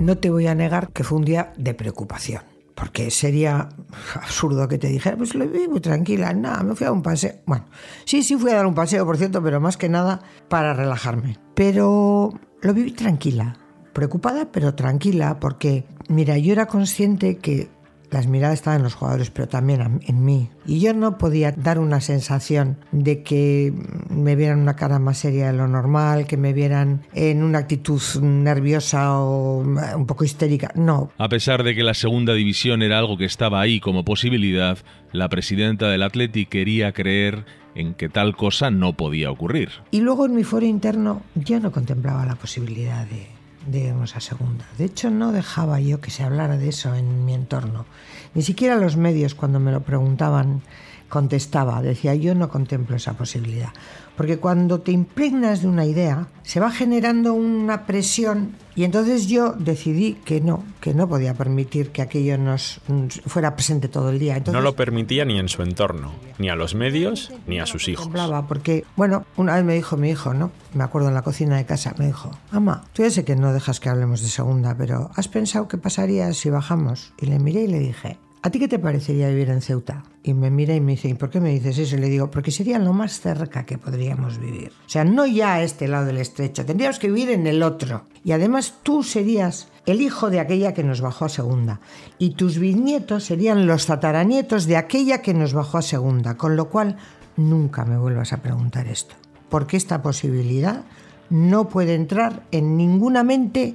No 0.00 0.16
te 0.16 0.30
voy 0.30 0.46
a 0.46 0.54
negar 0.54 0.92
que 0.94 1.04
fue 1.04 1.18
un 1.18 1.26
día 1.26 1.52
de 1.58 1.74
preocupación, 1.74 2.40
porque 2.74 3.10
sería 3.10 3.68
absurdo 4.14 4.66
que 4.66 4.78
te 4.78 4.88
dijera, 4.88 5.14
pues 5.18 5.34
lo 5.34 5.46
vi 5.46 5.68
muy 5.68 5.80
tranquila, 5.80 6.32
nada, 6.32 6.62
me 6.62 6.74
fui 6.74 6.86
a 6.86 6.92
un 6.92 7.02
paseo. 7.02 7.34
Bueno, 7.44 7.66
sí, 8.06 8.22
sí 8.22 8.34
fui 8.36 8.50
a 8.50 8.56
dar 8.56 8.66
un 8.66 8.74
paseo, 8.74 9.04
por 9.04 9.18
cierto, 9.18 9.42
pero 9.42 9.60
más 9.60 9.76
que 9.76 9.90
nada 9.90 10.22
para 10.48 10.72
relajarme. 10.72 11.36
Pero 11.54 12.32
lo 12.62 12.72
viví 12.72 12.92
tranquila, 12.92 13.58
preocupada, 13.92 14.50
pero 14.50 14.74
tranquila, 14.74 15.38
porque, 15.38 15.84
mira, 16.08 16.38
yo 16.38 16.52
era 16.52 16.64
consciente 16.64 17.36
que 17.36 17.68
las 18.10 18.26
miradas 18.26 18.54
estaban 18.54 18.78
en 18.78 18.84
los 18.84 18.94
jugadores, 18.94 19.30
pero 19.30 19.48
también 19.48 20.00
en 20.06 20.24
mí. 20.24 20.50
Y 20.66 20.80
yo 20.80 20.92
no 20.94 21.18
podía 21.18 21.52
dar 21.52 21.78
una 21.78 22.00
sensación 22.00 22.78
de 22.92 23.22
que 23.22 23.72
me 24.08 24.36
vieran 24.36 24.60
una 24.60 24.76
cara 24.76 24.98
más 24.98 25.18
seria 25.18 25.48
de 25.48 25.58
lo 25.58 25.68
normal, 25.68 26.26
que 26.26 26.36
me 26.36 26.52
vieran 26.52 27.02
en 27.14 27.42
una 27.42 27.58
actitud 27.58 28.00
nerviosa 28.20 29.18
o 29.18 29.58
un 29.60 30.06
poco 30.06 30.24
histérica. 30.24 30.72
No. 30.74 31.10
A 31.18 31.28
pesar 31.28 31.62
de 31.62 31.74
que 31.74 31.82
la 31.82 31.94
segunda 31.94 32.34
división 32.34 32.82
era 32.82 32.98
algo 32.98 33.16
que 33.16 33.24
estaba 33.24 33.60
ahí 33.60 33.80
como 33.80 34.04
posibilidad, 34.04 34.78
la 35.12 35.28
presidenta 35.28 35.88
del 35.88 36.02
Athletic 36.02 36.48
quería 36.48 36.92
creer 36.92 37.44
en 37.74 37.94
que 37.94 38.08
tal 38.08 38.36
cosa 38.36 38.70
no 38.70 38.94
podía 38.94 39.30
ocurrir. 39.30 39.70
Y 39.90 40.00
luego 40.00 40.26
en 40.26 40.34
mi 40.34 40.44
foro 40.44 40.66
interno 40.66 41.22
yo 41.34 41.60
no 41.60 41.70
contemplaba 41.70 42.26
la 42.26 42.34
posibilidad 42.34 43.06
de, 43.06 43.28
de 43.66 43.80
irnos 43.80 44.16
a 44.16 44.20
segunda. 44.20 44.66
De 44.78 44.84
hecho, 44.84 45.10
no 45.10 45.32
dejaba 45.32 45.80
yo 45.80 46.00
que 46.00 46.10
se 46.10 46.22
hablara 46.22 46.56
de 46.56 46.68
eso 46.68 46.94
en 46.94 47.24
mi 47.24 47.34
entorno. 47.34 47.86
Ni 48.34 48.42
siquiera 48.42 48.76
los 48.76 48.96
medios, 48.96 49.34
cuando 49.34 49.60
me 49.60 49.72
lo 49.72 49.82
preguntaban, 49.82 50.62
contestaba. 51.10 51.82
Decía, 51.82 52.14
yo 52.14 52.34
no 52.34 52.48
contemplo 52.48 52.96
esa 52.96 53.12
posibilidad. 53.12 53.68
Porque 54.16 54.38
cuando 54.38 54.80
te 54.80 54.92
impregnas 54.92 55.62
de 55.62 55.68
una 55.68 55.84
idea, 55.84 56.28
se 56.42 56.60
va 56.60 56.70
generando 56.70 57.34
una 57.34 57.86
presión 57.86 58.54
y 58.74 58.84
entonces 58.84 59.26
yo 59.26 59.52
decidí 59.58 60.14
que 60.24 60.40
no, 60.40 60.64
que 60.80 60.94
no 60.94 61.08
podía 61.08 61.34
permitir 61.34 61.90
que 61.90 62.02
aquello 62.02 62.38
nos 62.38 62.80
fuera 63.26 63.54
presente 63.54 63.88
todo 63.88 64.10
el 64.10 64.18
día. 64.18 64.42
no 64.52 64.60
lo 64.60 64.76
permitía 64.76 65.24
ni 65.24 65.38
en 65.38 65.48
su 65.48 65.62
entorno, 65.62 66.12
ni 66.38 66.48
a 66.48 66.54
los 66.54 66.74
medios, 66.74 67.32
ni 67.46 67.60
a 67.60 67.66
sus 67.66 67.88
hijos. 67.88 68.08
Porque, 68.48 68.84
bueno, 68.96 69.24
una 69.36 69.54
vez 69.56 69.64
me 69.64 69.74
dijo 69.74 69.96
mi 69.96 70.10
hijo, 70.10 70.34
¿no? 70.34 70.50
Me 70.72 70.84
acuerdo 70.84 71.08
en 71.08 71.14
la 71.14 71.22
cocina 71.22 71.56
de 71.56 71.66
casa, 71.66 71.94
me 71.98 72.06
dijo, 72.06 72.30
mamá, 72.52 72.84
tú 72.92 73.02
ya 73.02 73.10
sé 73.10 73.24
que 73.24 73.36
no 73.36 73.52
dejas 73.52 73.80
que 73.80 73.88
hablemos 73.88 74.22
de 74.22 74.28
segunda, 74.28 74.74
pero 74.76 75.10
¿has 75.16 75.28
pensado 75.28 75.66
qué 75.66 75.76
pasaría 75.76 76.32
si 76.32 76.50
bajamos? 76.50 77.12
Y 77.20 77.26
le 77.26 77.38
miré 77.38 77.62
y 77.62 77.68
le 77.68 77.80
dije, 77.80 78.18
¿A 78.42 78.48
ti 78.48 78.58
qué 78.58 78.68
te 78.68 78.78
parecería 78.78 79.28
vivir 79.28 79.50
en 79.50 79.60
Ceuta? 79.60 80.02
Y 80.22 80.32
me 80.32 80.50
mira 80.50 80.74
y 80.74 80.80
me 80.80 80.92
dice, 80.92 81.08
¿y 81.08 81.14
por 81.14 81.28
qué 81.28 81.42
me 81.42 81.50
dices 81.50 81.76
eso? 81.76 81.96
Y 81.96 82.00
le 82.00 82.08
digo, 82.08 82.30
porque 82.30 82.50
sería 82.50 82.78
lo 82.78 82.94
más 82.94 83.20
cerca 83.20 83.66
que 83.66 83.76
podríamos 83.76 84.38
vivir. 84.38 84.72
O 84.86 84.88
sea, 84.88 85.04
no 85.04 85.26
ya 85.26 85.54
a 85.54 85.62
este 85.62 85.86
lado 85.88 86.06
del 86.06 86.16
estrecho, 86.16 86.64
tendríamos 86.64 86.98
que 86.98 87.08
vivir 87.08 87.28
en 87.28 87.46
el 87.46 87.62
otro. 87.62 88.04
Y 88.24 88.32
además 88.32 88.76
tú 88.82 89.02
serías 89.02 89.68
el 89.84 90.00
hijo 90.00 90.30
de 90.30 90.40
aquella 90.40 90.72
que 90.72 90.82
nos 90.82 91.02
bajó 91.02 91.26
a 91.26 91.28
segunda. 91.28 91.80
Y 92.18 92.30
tus 92.30 92.58
bisnietos 92.58 93.24
serían 93.24 93.66
los 93.66 93.84
tataranietos 93.84 94.64
de 94.64 94.78
aquella 94.78 95.20
que 95.20 95.34
nos 95.34 95.52
bajó 95.52 95.76
a 95.76 95.82
segunda. 95.82 96.38
Con 96.38 96.56
lo 96.56 96.70
cual, 96.70 96.96
nunca 97.36 97.84
me 97.84 97.98
vuelvas 97.98 98.32
a 98.32 98.40
preguntar 98.40 98.88
esto. 98.88 99.16
Porque 99.50 99.76
esta 99.76 100.00
posibilidad 100.00 100.84
no 101.28 101.68
puede 101.68 101.94
entrar 101.94 102.44
en 102.52 102.78
ninguna 102.78 103.22
mente 103.22 103.74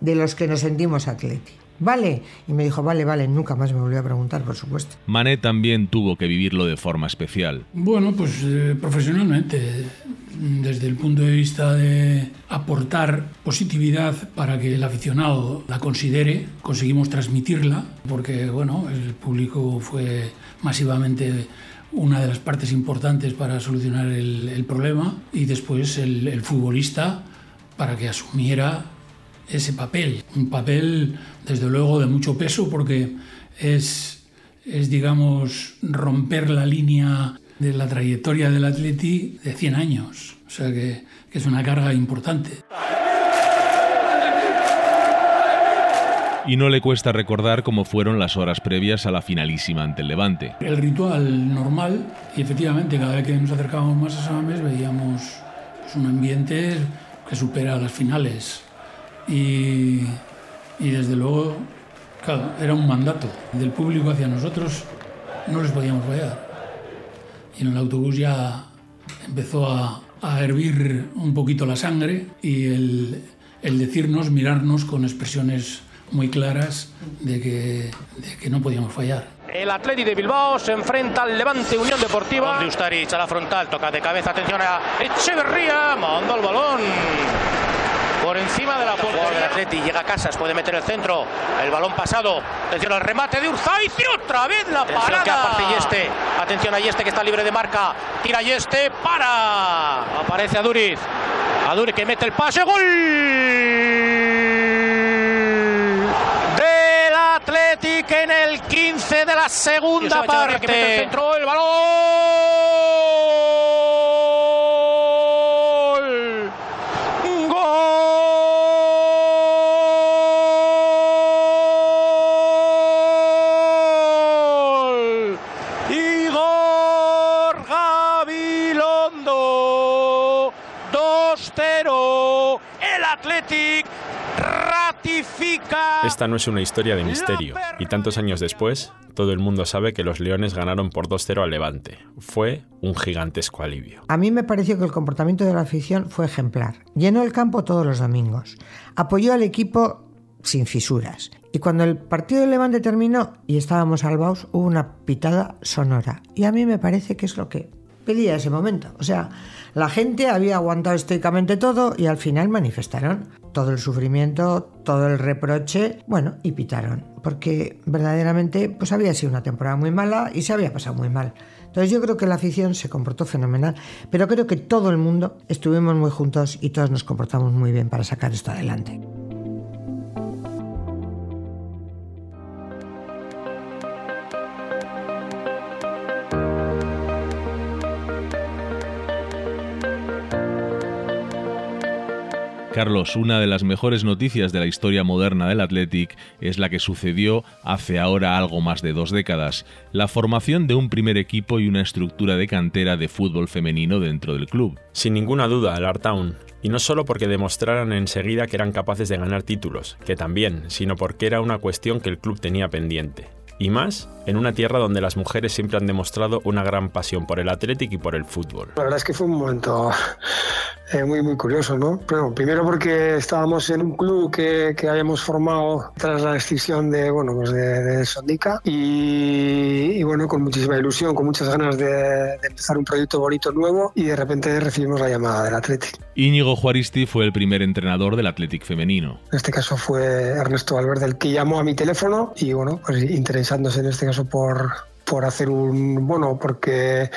de 0.00 0.14
los 0.14 0.36
que 0.36 0.46
nos 0.46 0.60
sentimos 0.60 1.08
atléticos. 1.08 1.63
Vale. 1.84 2.22
Y 2.48 2.52
me 2.54 2.64
dijo, 2.64 2.82
vale, 2.82 3.04
vale, 3.04 3.28
nunca 3.28 3.54
más 3.54 3.72
me 3.72 3.80
volvió 3.80 4.00
a 4.00 4.02
preguntar, 4.02 4.42
por 4.42 4.56
supuesto. 4.56 4.96
Mané 5.06 5.36
también 5.36 5.88
tuvo 5.88 6.16
que 6.16 6.26
vivirlo 6.26 6.64
de 6.64 6.78
forma 6.78 7.06
especial. 7.06 7.64
Bueno, 7.74 8.12
pues 8.12 8.42
eh, 8.42 8.74
profesionalmente, 8.80 9.84
desde 10.38 10.86
el 10.86 10.96
punto 10.96 11.22
de 11.22 11.32
vista 11.32 11.74
de 11.74 12.30
aportar 12.48 13.28
positividad 13.44 14.30
para 14.34 14.58
que 14.58 14.74
el 14.74 14.82
aficionado 14.82 15.62
la 15.68 15.78
considere, 15.78 16.46
conseguimos 16.62 17.10
transmitirla, 17.10 17.84
porque 18.08 18.46
bueno, 18.46 18.86
el 18.90 19.12
público 19.12 19.78
fue 19.80 20.32
masivamente 20.62 21.46
una 21.92 22.20
de 22.20 22.28
las 22.28 22.38
partes 22.38 22.72
importantes 22.72 23.34
para 23.34 23.60
solucionar 23.60 24.06
el, 24.06 24.64
problema 24.66 25.16
y 25.32 25.44
después 25.44 25.98
el, 25.98 26.26
el 26.26 26.40
futbolista 26.40 27.22
para 27.76 27.96
que 27.96 28.08
asumiera 28.08 28.86
ese 29.48 29.72
papel, 29.72 30.24
un 30.34 30.48
papel 30.48 31.18
desde 31.46 31.68
luego 31.68 32.00
de 32.00 32.06
mucho 32.06 32.36
peso 32.36 32.68
porque 32.68 33.16
es, 33.60 34.24
es 34.64 34.90
digamos, 34.90 35.74
romper 35.82 36.50
la 36.50 36.66
línea 36.66 37.38
de 37.58 37.72
la 37.72 37.88
trayectoria 37.88 38.50
del 38.50 38.64
atleti 38.64 39.38
de 39.42 39.52
100 39.52 39.74
años, 39.74 40.36
o 40.46 40.50
sea 40.50 40.72
que, 40.72 41.04
que 41.30 41.38
es 41.38 41.46
una 41.46 41.62
carga 41.62 41.92
importante. 41.92 42.50
Y 46.46 46.56
no 46.56 46.68
le 46.68 46.82
cuesta 46.82 47.10
recordar 47.10 47.62
cómo 47.62 47.86
fueron 47.86 48.18
las 48.18 48.36
horas 48.36 48.60
previas 48.60 49.06
a 49.06 49.10
la 49.10 49.22
finalísima 49.22 49.82
ante 49.82 50.02
el 50.02 50.08
Levante. 50.08 50.54
El 50.60 50.76
ritual 50.76 51.54
normal, 51.54 52.04
y 52.36 52.42
efectivamente 52.42 52.98
cada 52.98 53.16
vez 53.16 53.26
que 53.26 53.34
nos 53.34 53.50
acercábamos 53.50 53.96
más 53.96 54.18
a 54.18 54.22
San 54.24 54.46
veíamos 54.46 55.22
pues, 55.80 55.96
un 55.96 56.06
ambiente 56.06 56.76
que 57.26 57.34
supera 57.34 57.76
las 57.76 57.92
finales 57.92 58.62
y, 59.26 60.00
y 60.78 60.90
desde 60.90 61.16
luego, 61.16 61.56
claro, 62.24 62.52
era 62.60 62.74
un 62.74 62.86
mandato 62.86 63.28
del 63.52 63.70
público 63.70 64.10
hacia 64.10 64.26
nosotros, 64.26 64.84
no 65.46 65.62
les 65.62 65.72
podíamos 65.72 66.04
fallar. 66.06 66.48
Y 67.58 67.62
en 67.62 67.68
el 67.68 67.76
autobús 67.76 68.16
ya 68.16 68.66
empezó 69.26 69.66
a, 69.70 70.02
a 70.22 70.42
hervir 70.42 71.10
un 71.14 71.34
poquito 71.34 71.66
la 71.66 71.76
sangre 71.76 72.26
y 72.42 72.66
el, 72.66 73.22
el, 73.62 73.78
decirnos, 73.78 74.30
mirarnos 74.30 74.84
con 74.84 75.04
expresiones 75.04 75.82
muy 76.10 76.28
claras 76.28 76.90
de 77.20 77.40
que, 77.40 77.90
de 78.16 78.36
que 78.40 78.50
no 78.50 78.60
podíamos 78.60 78.92
fallar. 78.92 79.28
El 79.52 79.70
Atleti 79.70 80.02
de 80.02 80.14
Bilbao 80.14 80.58
se 80.58 80.72
enfrenta 80.72 81.22
al 81.22 81.38
Levante 81.38 81.78
Unión 81.78 82.00
Deportiva. 82.00 82.58
De 82.58 82.66
Ustaric 82.66 83.12
a 83.12 83.18
la 83.18 83.26
frontal, 83.26 83.68
toca 83.68 83.90
de 83.90 84.00
cabeza, 84.00 84.30
atención 84.30 84.60
a 84.60 84.80
Echeverría, 85.00 85.94
manda 85.96 86.34
el 86.34 86.42
balón 86.42 86.80
por 88.24 88.38
encima 88.38 88.78
de 88.78 88.86
la 88.86 88.96
puerta 88.96 89.30
del 89.30 89.42
Atleti. 89.42 89.82
Llega 89.82 90.00
a 90.00 90.04
Casas, 90.04 90.34
puede 90.38 90.54
meter 90.54 90.74
el 90.74 90.82
centro. 90.82 91.26
El 91.62 91.70
balón 91.70 91.92
pasado. 91.92 92.40
Atención 92.68 92.92
al 92.94 93.00
remate 93.00 93.38
de 93.38 93.50
Urzaiz 93.50 93.92
y 93.98 94.06
otra 94.14 94.48
vez 94.48 94.66
la 94.68 94.80
Atención 94.80 95.12
parada. 95.24 95.56
Que 95.58 95.74
Yeste. 95.74 96.10
Atención 96.40 96.74
a 96.74 96.78
Yeste 96.78 97.02
que 97.02 97.10
está 97.10 97.22
libre 97.22 97.44
de 97.44 97.52
marca. 97.52 97.92
Tira 98.22 98.40
Yeste, 98.40 98.90
para. 99.02 100.20
Aparece 100.20 100.56
Aduriz. 100.56 100.98
Aduriz 101.68 101.94
que 101.94 102.06
mete 102.06 102.24
el 102.24 102.32
pase. 102.32 102.62
¡Gol! 102.62 102.82
Del 106.56 107.14
Athletic 107.14 108.10
en 108.10 108.30
el 108.30 108.62
15 108.62 109.26
de 109.26 109.34
la 109.34 109.50
segunda 109.50 110.22
parte. 110.24 110.66
Que 110.66 110.94
el 110.94 111.00
centro, 111.00 111.36
el 111.36 111.44
balón. 111.44 112.53
Esta 136.02 136.28
no 136.28 136.36
es 136.36 136.48
una 136.48 136.60
historia 136.60 136.96
de 136.96 137.04
misterio, 137.04 137.54
y 137.78 137.86
tantos 137.86 138.18
años 138.18 138.40
después, 138.40 138.92
todo 139.14 139.32
el 139.32 139.38
mundo 139.38 139.64
sabe 139.64 139.92
que 139.92 140.04
los 140.04 140.20
Leones 140.20 140.54
ganaron 140.54 140.90
por 140.90 141.08
2-0 141.08 141.42
al 141.42 141.50
Levante. 141.50 141.98
Fue 142.18 142.64
un 142.82 142.94
gigantesco 142.94 143.62
alivio. 143.62 144.02
A 144.08 144.16
mí 144.16 144.30
me 144.30 144.44
pareció 144.44 144.76
que 144.78 144.84
el 144.84 144.92
comportamiento 144.92 145.44
de 145.44 145.54
la 145.54 145.62
afición 145.62 146.10
fue 146.10 146.26
ejemplar. 146.26 146.84
Llenó 146.94 147.22
el 147.22 147.32
campo 147.32 147.64
todos 147.64 147.86
los 147.86 148.00
domingos. 148.00 148.58
Apoyó 148.96 149.32
al 149.32 149.42
equipo 149.42 150.04
sin 150.42 150.66
fisuras. 150.66 151.30
Y 151.52 151.58
cuando 151.58 151.84
el 151.84 151.96
partido 151.96 152.40
del 152.40 152.50
Levante 152.50 152.80
terminó 152.80 153.34
y 153.46 153.56
estábamos 153.56 154.00
salvados, 154.00 154.48
hubo 154.52 154.66
una 154.66 154.96
pitada 155.04 155.56
sonora. 155.62 156.22
Y 156.34 156.44
a 156.44 156.52
mí 156.52 156.66
me 156.66 156.78
parece 156.78 157.16
que 157.16 157.26
es 157.26 157.36
lo 157.36 157.48
que 157.48 157.70
pedía 158.04 158.36
ese 158.36 158.50
momento. 158.50 158.88
O 158.98 159.02
sea, 159.02 159.30
la 159.74 159.88
gente 159.88 160.28
había 160.28 160.56
aguantado 160.56 160.94
estoicamente 160.94 161.56
todo 161.56 161.94
y 161.96 162.06
al 162.06 162.16
final 162.16 162.48
manifestaron 162.48 163.28
todo 163.52 163.70
el 163.70 163.78
sufrimiento, 163.78 164.70
todo 164.84 165.08
el 165.08 165.18
reproche, 165.18 165.98
bueno, 166.06 166.36
y 166.42 166.52
pitaron, 166.52 167.04
porque 167.22 167.80
verdaderamente 167.86 168.68
pues 168.68 168.92
había 168.92 169.14
sido 169.14 169.30
una 169.30 169.42
temporada 169.42 169.76
muy 169.76 169.90
mala 169.90 170.30
y 170.34 170.42
se 170.42 170.52
había 170.52 170.72
pasado 170.72 170.96
muy 170.96 171.08
mal. 171.08 171.34
Entonces 171.66 171.90
yo 171.90 172.00
creo 172.00 172.16
que 172.16 172.26
la 172.26 172.36
afición 172.36 172.74
se 172.74 172.88
comportó 172.88 173.24
fenomenal, 173.24 173.74
pero 174.10 174.28
creo 174.28 174.46
que 174.46 174.56
todo 174.56 174.90
el 174.90 174.96
mundo 174.96 175.38
estuvimos 175.48 175.96
muy 175.96 176.10
juntos 176.10 176.58
y 176.60 176.70
todos 176.70 176.90
nos 176.90 177.02
comportamos 177.02 177.52
muy 177.52 177.72
bien 177.72 177.88
para 177.88 178.04
sacar 178.04 178.32
esto 178.32 178.52
adelante. 178.52 179.00
Carlos, 192.74 193.14
una 193.14 193.38
de 193.38 193.46
las 193.46 193.62
mejores 193.62 194.02
noticias 194.02 194.50
de 194.50 194.58
la 194.58 194.66
historia 194.66 195.04
moderna 195.04 195.48
del 195.48 195.60
Athletic 195.60 196.16
es 196.40 196.58
la 196.58 196.68
que 196.70 196.80
sucedió 196.80 197.44
hace 197.62 198.00
ahora 198.00 198.36
algo 198.36 198.60
más 198.60 198.82
de 198.82 198.92
dos 198.92 199.12
décadas, 199.12 199.64
la 199.92 200.08
formación 200.08 200.66
de 200.66 200.74
un 200.74 200.90
primer 200.90 201.16
equipo 201.16 201.60
y 201.60 201.68
una 201.68 201.82
estructura 201.82 202.34
de 202.34 202.48
cantera 202.48 202.96
de 202.96 203.06
fútbol 203.06 203.46
femenino 203.46 204.00
dentro 204.00 204.34
del 204.34 204.48
club. 204.48 204.76
Sin 204.90 205.14
ninguna 205.14 205.46
duda, 205.46 205.76
el 205.76 205.84
Artown, 205.84 206.36
y 206.62 206.68
no 206.68 206.80
solo 206.80 207.04
porque 207.04 207.28
demostraran 207.28 207.92
enseguida 207.92 208.48
que 208.48 208.56
eran 208.56 208.72
capaces 208.72 209.08
de 209.08 209.18
ganar 209.18 209.44
títulos, 209.44 209.96
que 210.04 210.16
también, 210.16 210.64
sino 210.66 210.96
porque 210.96 211.26
era 211.26 211.40
una 211.40 211.58
cuestión 211.58 212.00
que 212.00 212.08
el 212.08 212.18
club 212.18 212.40
tenía 212.40 212.70
pendiente. 212.70 213.28
y 213.56 213.70
más 213.70 214.08
en 214.26 214.36
una 214.36 214.52
tierra 214.52 214.80
donde 214.80 215.00
las 215.00 215.16
mujeres 215.16 215.52
siempre 215.52 215.76
han 215.76 215.86
demostrado 215.86 216.40
una 216.42 216.64
gran 216.64 216.90
pasión 216.90 217.24
por 217.24 217.38
el 217.38 217.48
Athletic 217.48 217.92
y 217.92 217.98
por 217.98 218.16
el 218.16 218.24
fútbol. 218.24 218.72
La 218.74 218.82
verdad 218.82 218.96
es 218.96 219.04
que 219.04 219.14
fue 219.14 219.28
un 219.28 219.34
momento 219.34 219.92
eh, 220.94 221.04
muy, 221.04 221.22
muy 221.22 221.36
curioso, 221.36 221.76
¿no? 221.76 222.00
primero 222.34 222.64
porque 222.64 223.16
estábamos 223.16 223.68
en 223.70 223.82
un 223.82 223.96
club 223.96 224.30
que, 224.30 224.74
que 224.76 224.88
habíamos 224.88 225.22
formado 225.22 225.92
tras 225.96 226.22
la 226.22 226.34
decisión 226.34 226.90
de, 226.90 227.10
bueno, 227.10 227.34
pues 227.34 227.50
de, 227.52 227.82
de 227.82 228.06
Sondica 228.06 228.60
y, 228.64 230.02
bueno, 230.04 230.28
con 230.28 230.42
muchísima 230.42 230.78
ilusión, 230.78 231.14
con 231.14 231.26
muchas 231.26 231.48
ganas 231.48 231.76
de, 231.76 231.86
de, 231.86 232.46
empezar 232.48 232.78
un 232.78 232.84
proyecto 232.84 233.18
bonito 233.20 233.50
nuevo 233.52 233.92
y 233.94 234.04
de 234.04 234.16
repente 234.16 234.60
recibimos 234.60 235.00
la 235.00 235.08
llamada 235.08 235.44
del 235.44 235.54
Athletic. 235.54 235.98
Íñigo 236.14 236.56
Juaristi 236.56 237.06
fue 237.06 237.24
el 237.24 237.32
primer 237.32 237.62
entrenador 237.62 238.16
del 238.16 238.26
Athletic 238.26 238.64
femenino. 238.64 239.20
En 239.32 239.36
este 239.36 239.50
caso 239.50 239.76
fue 239.76 240.04
Ernesto 240.04 240.76
Valverde 240.76 241.06
el 241.06 241.18
que 241.18 241.32
llamó 241.32 241.58
a 241.58 241.64
mi 241.64 241.74
teléfono 241.74 242.32
y 242.36 242.52
bueno, 242.52 242.80
pues 242.84 243.02
interesándose 243.02 243.80
en 243.80 243.86
este 243.86 244.06
caso 244.06 244.24
por, 244.24 244.70
por 245.04 245.24
hacer 245.24 245.48
un, 245.48 246.06
bueno, 246.06 246.38
porque 246.40 247.10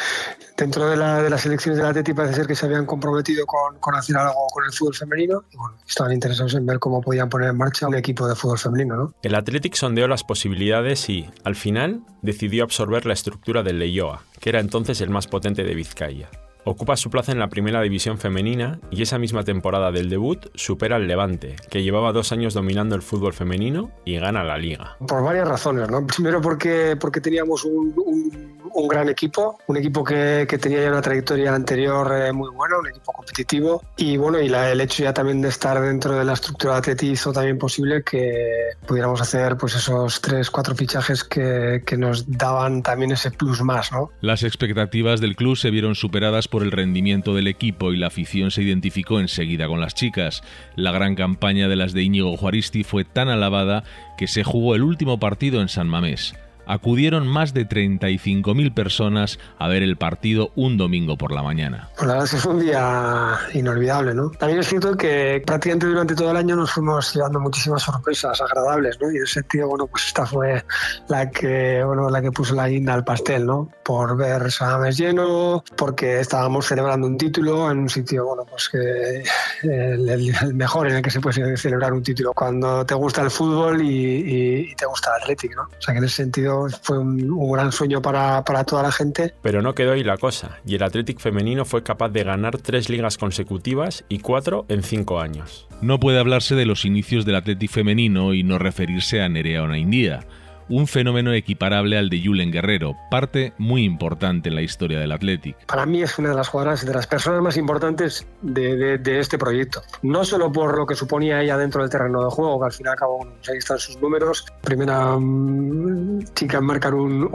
dentro 0.56 0.90
de, 0.90 0.98
la, 0.98 1.22
de 1.22 1.30
las 1.30 1.46
elecciones 1.46 1.78
del 1.78 1.88
Atleti 1.88 2.14
parece 2.14 2.36
ser 2.36 2.48
que 2.48 2.56
se 2.56 2.66
habían 2.66 2.86
comprometido 2.86 3.46
con, 3.46 3.78
con, 3.80 3.96
hacer 3.96 4.18
algo 4.18 4.48
con 4.52 4.66
el 4.66 4.72
fútbol 4.72 4.96
femenino 4.96 5.44
y 5.52 5.58
bueno, 5.58 5.76
estaban 5.88 6.14
interesados 6.14 6.54
en 6.56 6.66
ver 6.66 6.80
cómo 6.80 7.02
podían 7.02 7.30
poner 7.30 7.50
en 7.50 7.58
marcha 7.58 7.88
un 7.88 7.96
equipo 7.96 8.28
de 8.28 8.36
fútbol 8.36 8.58
femenino. 8.58 8.96
¿no? 8.96 9.14
El 9.22 9.36
Athletic 9.36 9.76
sondeó 9.76 10.08
las 10.08 10.24
posibilidades 10.24 11.10
y, 11.10 11.30
al 11.44 11.56
final, 11.56 12.02
decidió 12.22 12.64
absorber 12.64 13.06
la 13.06 13.14
estructura 13.14 13.64
del 13.64 13.80
Leioa, 13.80 14.24
que 14.40 14.50
era 14.50 14.60
entonces 14.60 15.02
el 15.02 15.10
más 15.10 15.28
potente 15.28 15.64
de 15.64 15.76
Vizcaya. 15.76 16.30
Ocupa 16.70 16.98
su 16.98 17.10
plaza 17.10 17.32
en 17.32 17.40
la 17.40 17.48
primera 17.48 17.82
división 17.82 18.18
femenina 18.18 18.82
y 18.92 19.02
esa 19.02 19.18
misma 19.18 19.46
temporada 19.46 19.90
del 19.94 20.10
debut 20.10 20.48
supera 20.54 20.98
al 20.98 21.08
Levante, 21.08 21.56
que 21.70 21.82
llevaba 21.82 22.12
dos 22.12 22.34
años 22.34 22.54
dominando 22.54 22.94
el 22.94 23.02
fútbol 23.02 23.32
femenino 23.32 23.90
y 24.04 24.20
gana 24.20 24.44
la 24.44 24.58
liga. 24.58 24.98
Por 25.08 25.24
varias 25.24 25.48
razones, 25.48 25.90
¿no? 25.90 26.06
Primero 26.18 26.42
porque, 26.42 26.98
porque 27.00 27.22
teníamos 27.22 27.64
un, 27.64 27.94
un, 27.96 28.67
un 28.74 28.88
gran 28.88 29.10
equipo, 29.10 29.60
un 29.68 29.78
equipo 29.78 30.04
que, 30.04 30.46
que, 30.48 30.58
tenía 30.58 30.82
ya 30.82 30.90
una 30.90 31.02
trayectoria 31.02 31.54
anterior 31.54 32.12
eh, 32.14 32.32
muy 32.32 32.50
buena, 32.52 32.78
un 32.78 32.88
equipo 32.88 33.12
competitivo 33.12 33.84
y 33.98 34.18
bueno, 34.18 34.40
y 34.40 34.50
la, 34.50 34.72
el 34.72 34.82
hecho 34.82 35.04
ya 35.04 35.14
también 35.14 35.42
de 35.42 35.50
estar 35.50 35.80
dentro 35.82 36.16
de 36.16 36.26
la 36.26 36.34
estructura 36.34 36.74
de 36.74 36.80
Atleti 36.80 37.10
hizo 37.12 37.32
también 37.32 37.58
posible 37.58 38.04
que 38.04 38.70
pudiéramos 38.86 39.22
hacer 39.22 39.58
pues 39.58 39.76
esos 39.76 40.22
tres, 40.22 40.50
cuatro 40.50 40.76
fichajes 40.76 41.24
que, 41.24 41.84
que 41.86 41.98
nos 41.98 42.30
daban 42.30 42.84
también 42.84 43.12
ese 43.12 43.32
plus 43.32 43.62
más, 43.62 43.92
¿no? 43.92 44.10
Las 44.22 44.44
expectativas 44.44 45.22
del 45.22 45.36
club 45.36 45.56
se 45.56 45.72
vieron 45.72 45.96
superadas 45.96 46.48
por 46.48 46.64
el 46.64 46.72
rendimiento 46.72 47.34
del 47.34 47.48
equipo 47.48 47.94
y 47.94 47.98
la 47.98 48.08
afición 48.08 48.52
se 48.52 48.64
identificó 48.64 49.20
enseguida 49.20 49.68
con 49.68 49.80
las 49.80 49.96
chicas. 49.96 50.42
La 50.76 50.92
gran 50.92 51.16
campaña 51.16 51.68
de 51.68 51.76
las 51.76 51.94
de 51.94 52.04
Íñigo 52.04 52.36
Juaristi 52.38 52.84
fue 52.84 53.04
tan 53.04 53.30
alabada 53.30 53.84
que 54.18 54.28
se 54.28 54.44
jugó 54.44 54.76
el 54.76 54.84
último 54.84 55.20
partido 55.20 55.62
en 55.62 55.70
San 55.70 55.88
Mamés 55.88 56.34
acudieron 56.68 57.28
más 57.28 57.54
de 57.54 57.68
35.000 57.68 58.74
personas 58.74 59.40
a 59.58 59.68
ver 59.68 59.84
el 59.84 59.98
partido 59.98 60.52
un 60.56 60.78
domingo 60.78 61.18
por 61.18 61.32
la 61.32 61.42
mañana. 61.42 61.90
Pues 61.96 62.08
la 62.08 62.14
verdad 62.14 62.26
es 62.26 62.32
que 62.32 62.38
fue 62.38 62.54
un 62.54 62.60
día 62.60 63.38
inolvidable, 63.54 64.14
¿no? 64.14 64.30
También 64.32 64.60
es 64.60 64.68
cierto 64.68 64.96
que 64.96 65.42
prácticamente 65.46 65.88
durante 65.88 66.16
todo 66.16 66.32
el 66.32 66.38
año 66.38 66.56
nos 66.56 66.72
fuimos 66.72 67.14
llevando 67.14 67.40
muchísimas 67.40 67.84
sorpresas 67.84 68.40
agradables, 68.42 69.00
¿no? 69.02 69.12
Y 69.12 69.18
en 69.18 69.24
ese 69.24 69.36
sentido, 69.36 69.70
bueno, 69.70 69.88
pues 69.88 70.08
esta 70.08 70.26
fue 70.26 70.64
la 71.08 71.30
que, 71.30 71.84
bueno, 71.84 72.10
la 72.10 72.22
que 72.22 72.32
puso 72.32 72.54
la 72.54 72.68
guinda 72.68 72.94
al 72.94 73.04
pastel, 73.04 73.46
¿no? 73.46 73.70
Por 73.84 74.18
ver 74.18 74.52
Samames 74.52 74.98
lleno, 74.98 75.64
porque 75.76 76.20
estábamos 76.20 76.66
celebrando 76.66 77.08
un 77.08 77.18
título 77.18 77.72
en 77.72 77.80
un 77.80 77.90
sitio, 77.90 78.26
bueno, 78.26 78.44
pues 78.46 78.70
que 78.70 79.24
el, 79.64 80.54
mejor 80.54 80.88
en 80.88 80.98
el 80.98 81.02
que 81.02 81.12
se 81.12 81.22
puede 81.22 81.56
celebrar 81.58 81.94
un 81.94 82.04
título 82.04 82.34
cuando 82.34 82.86
te 82.86 82.94
gusta 82.94 83.22
el 83.22 83.32
fútbol 83.32 83.82
y, 83.82 83.88
y, 83.88 84.72
y 84.72 84.76
te 84.76 84.86
gusta 84.86 85.12
el 85.16 85.24
Atlético, 85.24 85.64
¿no? 85.64 85.70
O 85.78 85.82
sea 85.82 85.94
que 85.94 86.00
en 86.00 86.04
ese 86.04 86.16
sentido 86.16 86.57
fue 86.82 86.98
un, 86.98 87.30
un 87.30 87.52
gran 87.52 87.72
sueño 87.72 88.02
para, 88.02 88.44
para, 88.44 88.64
toda 88.64 88.84
la 88.84 88.92
gente. 88.92 89.34
Pero 89.42 89.62
no 89.62 89.76
quedó 89.76 89.94
ahí 89.94 90.04
la 90.04 90.18
cosa, 90.18 90.60
y 90.66 90.76
el 90.76 90.84
Athletic 90.84 91.20
femenino 91.20 91.66
fue 91.66 91.84
capaz 91.84 92.10
de 92.10 92.24
ganar 92.24 92.58
tres 92.58 92.90
ligas 92.90 93.18
consecutivas 93.18 94.04
y 94.10 94.20
cuatro 94.20 94.66
en 94.70 94.84
cinco 94.84 95.20
años. 95.20 95.68
No 95.82 96.00
puede 96.00 96.20
hablarse 96.20 96.56
de 96.56 96.66
los 96.66 96.86
inicios 96.86 97.26
del 97.26 97.36
Athletic 97.36 97.72
femenino 97.72 98.34
y 98.34 98.44
no 98.44 98.58
referirse 98.58 99.22
a 99.22 99.30
Nerea 99.30 99.64
Onaindía 99.64 100.26
un 100.70 100.88
fenómeno 100.88 101.34
equiparable 101.34 101.98
al 101.98 102.10
de 102.10 102.22
Julen 102.24 102.52
Guerrero, 102.52 102.96
parte 103.10 103.54
muy 103.58 103.84
importante 103.84 104.50
en 104.50 104.56
la 104.56 104.62
historia 104.62 105.00
del 105.00 105.12
Athletic. 105.12 105.66
Para 105.66 105.86
mí 105.86 106.02
es 106.02 106.18
una 106.18 106.30
de 106.30 106.36
las 106.36 106.48
jugadoras, 106.50 106.86
de 106.86 106.94
las 106.94 107.08
personas 107.08 107.42
más 107.42 107.58
importantes 107.58 108.28
de, 108.42 108.76
de, 108.76 108.98
de, 108.98 109.20
este 109.20 109.38
proyecto. 109.38 109.82
No 110.02 110.26
solo 110.26 110.52
por 110.52 110.78
lo 110.78 110.86
que 110.86 110.96
suponía 110.96 111.42
ella 111.42 111.58
dentro 111.58 111.82
del 111.82 111.90
terreno 111.90 112.24
de 112.24 112.30
juego, 112.30 112.60
que 112.60 112.66
al 112.66 112.94
acabó, 112.94 113.20
pues 113.20 113.50
ahí 113.50 113.58
están 113.58 113.80
sus 113.80 114.00
números. 114.02 114.46
Primera 114.62 115.16
um, 115.16 116.22
chica 116.34 116.58
en 116.58 116.66
marcar 116.66 116.94
un, 116.94 117.28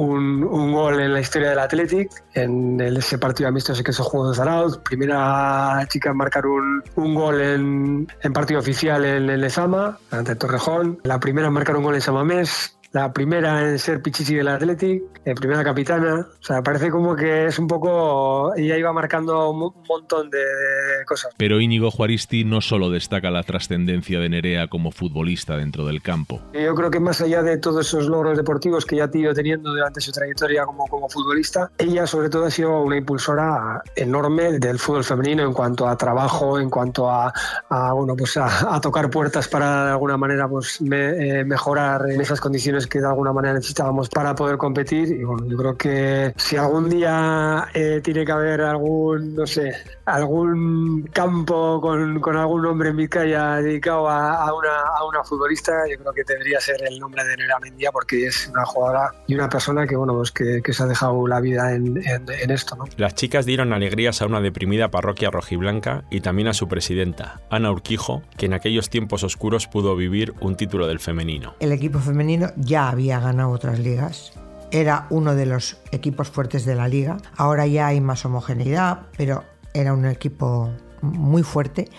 gol 0.73 1.01
en 1.01 1.13
la 1.13 1.21
historia 1.21 1.51
del 1.51 1.59
Athletic, 1.59 2.11
en 2.35 2.81
ese 2.81 3.19
partido 3.19 3.49
amistoso 3.49 3.83
que 3.83 3.93
se 3.93 4.03
jugó 4.03 4.29
en 4.29 4.35
Zarauz. 4.35 4.79
Primera 4.79 5.87
chica 5.89 6.11
en 6.11 6.17
marcar 6.17 6.47
un, 6.47 6.83
un 6.97 7.15
gol 7.15 7.41
en, 7.41 8.09
en, 8.23 8.33
partido 8.33 8.61
oficial 8.61 9.05
en 9.05 9.29
el 9.31 9.41
Lezama, 9.41 9.99
ante 10.11 10.35
Torrejón. 10.35 10.99
La 11.05 11.21
primera 11.21 11.49
en 11.49 11.55
marcar 11.55 11.77
un 11.77 11.85
gol 11.85 11.95
en 11.95 12.01
Samamés 12.01 12.77
la 12.93 13.13
primera 13.13 13.69
en 13.69 13.79
ser 13.79 14.03
Pichichi 14.03 14.35
del 14.35 14.49
Athletic, 14.49 15.03
eh, 15.25 15.35
primera 15.35 15.65
capitana. 15.65 16.27
O 16.41 16.45
sea, 16.45 16.63
parece 16.63 16.91
como 16.91 17.17
que 17.17 17.47
es 17.47 17.59
un 17.59 17.67
poco. 17.67 18.55
Ella 18.55 18.77
iba 18.77 18.93
marcando 18.93 19.51
un 19.51 19.73
montón 19.89 20.31
de, 20.31 20.39
de 20.39 21.05
cosas. 21.07 21.33
Pero 21.37 21.61
Íñigo 21.61 21.91
Juaristi 21.91 22.45
no 22.45 22.61
solo 22.61 22.91
destaca 22.91 23.31
la 23.31 23.43
trascendencia 23.43 24.21
de 24.21 24.29
Nerea 24.29 24.69
como 24.69 24.91
futbolista 24.91 25.57
dentro 25.57 25.87
del 25.87 26.03
campo. 26.03 26.41
Yo 26.53 26.75
creo 26.75 26.91
que 26.91 27.01
más 27.01 27.21
allá 27.21 27.43
de 27.43 27.57
todos 27.59 27.87
esos 27.87 28.07
logros 28.07 28.37
deportivos 28.37 28.85
que 28.85 28.97
ya 28.97 29.05
ha 29.05 29.17
ido 29.17 29.33
teniendo 29.33 29.71
durante 29.71 30.01
su 30.01 30.13
trayectoria 30.13 30.65
como, 30.65 30.87
como 30.87 31.09
futbolista, 31.09 31.71
ella 31.79 32.07
sobre 32.07 32.29
todo 32.29 32.47
ha 32.47 32.51
sido 32.51 32.83
una 32.83 32.97
impulsora 32.97 33.83
enorme 33.97 34.59
del 34.59 34.79
fútbol 34.79 35.05
femenino 35.05 35.45
en 35.45 35.53
cuanto 35.53 35.89
a 35.89 35.97
trabajo, 35.97 36.59
en 36.59 36.71
cuanto 36.71 37.11
a, 37.11 37.33
a 37.69 37.93
bueno, 37.93 38.17
pues 38.17 38.37
a, 38.37 38.75
a, 38.75 38.81
tocar 38.81 39.11
puertas 39.11 39.49
para 39.49 39.87
de 39.87 39.91
alguna 39.93 40.17
manera 40.17 40.49
pues 40.49 40.81
me, 40.81 41.41
eh, 41.41 41.45
mejorar 41.45 42.11
en 42.11 42.21
esas 42.21 42.41
condiciones 42.41 42.82
que 42.87 43.01
de 43.01 43.07
alguna 43.07 43.33
manera 43.33 43.55
necesitábamos 43.55 44.09
para 44.09 44.35
poder 44.35 44.57
competir. 44.57 45.09
Y 45.09 45.25
bueno, 45.25 45.47
yo 45.47 45.57
creo 45.57 45.77
que 45.77 46.35
si 46.37 46.57
algún 46.57 46.89
día 46.89 47.69
eh, 47.75 48.01
tiene 48.03 48.25
que 48.25 48.33
haber 48.33 48.61
algún, 48.63 49.35
no 49.35 49.47
sé, 49.47 49.73
algún 50.05 51.09
campo 51.13 51.81
con, 51.81 52.21
con 52.21 52.37
algún 52.37 52.63
nombre 52.63 52.91
en 52.91 52.97
Vizcaya 52.97 53.57
dedicado 53.57 54.09
a, 54.09 54.47
a, 54.47 54.55
una, 54.55 54.81
a, 54.99 55.05
una, 55.07 55.25
futbolista, 55.25 55.73
yo 55.91 55.99
creo 55.99 56.13
que 56.13 56.23
debería 56.27 56.61
ser 56.61 56.83
el 56.85 56.99
nombre 56.99 57.25
de 57.25 57.37
Nera 57.37 57.59
Mendia 57.61 57.91
porque 57.93 58.27
es 58.27 58.49
una 58.49 58.65
jugadora 58.65 59.13
y 59.27 59.35
una 59.35 59.49
persona 59.49 59.87
que, 59.87 59.97
bueno, 59.97 60.15
pues 60.15 60.33
que, 60.33 60.63
que 60.63 60.73
se 60.73 60.83
ha 60.83 60.87
dejado 60.87 61.27
la 61.27 61.41
vida 61.41 61.73
en, 61.75 61.97
en, 62.07 62.27
en 62.29 62.51
esto. 62.51 62.77
¿no? 62.77 62.85
Las 62.97 63.15
chicas 63.15 63.47
dieron 63.47 63.73
alegrías 63.73 64.23
a 64.23 64.27
una 64.27 64.41
deprimida 64.41 64.91
parroquia 64.91 65.31
rojiblanca 65.31 66.05
y 66.11 66.21
también 66.21 66.49
a 66.49 66.55
su 66.55 66.69
presidenta, 66.69 67.41
Ana 67.51 67.71
Urquijo, 67.71 68.23
que 68.37 68.47
en 68.47 68.55
aquellos 68.55 68.91
tiempos 68.91 69.25
oscuros 69.25 69.67
pudo 69.67 69.97
vivir 69.97 70.35
un 70.41 70.57
título 70.57 70.87
del 70.87 71.01
femenino. 71.01 71.55
El 71.61 71.73
equipo 71.73 71.99
femenino 71.99 72.49
ya 72.73 72.89
había 72.89 73.21
ganado 73.21 73.51
otras 73.51 73.79
ligas. 73.79 74.33
Era 74.71 75.07
uno 75.11 75.35
de 75.35 75.45
los 75.45 75.77
equipos 75.91 76.31
fuertes 76.31 76.65
de 76.65 76.75
la 76.75 76.89
liga. 76.89 77.19
Ahora 77.37 77.67
ya 77.67 77.89
hay 77.89 78.01
más 78.01 78.25
homogeneidad, 78.25 79.09
pero 79.19 79.45
era 79.75 79.93
un 79.93 80.07
equipo 80.07 80.71
muy 81.03 81.43
fuerte. 81.43 81.91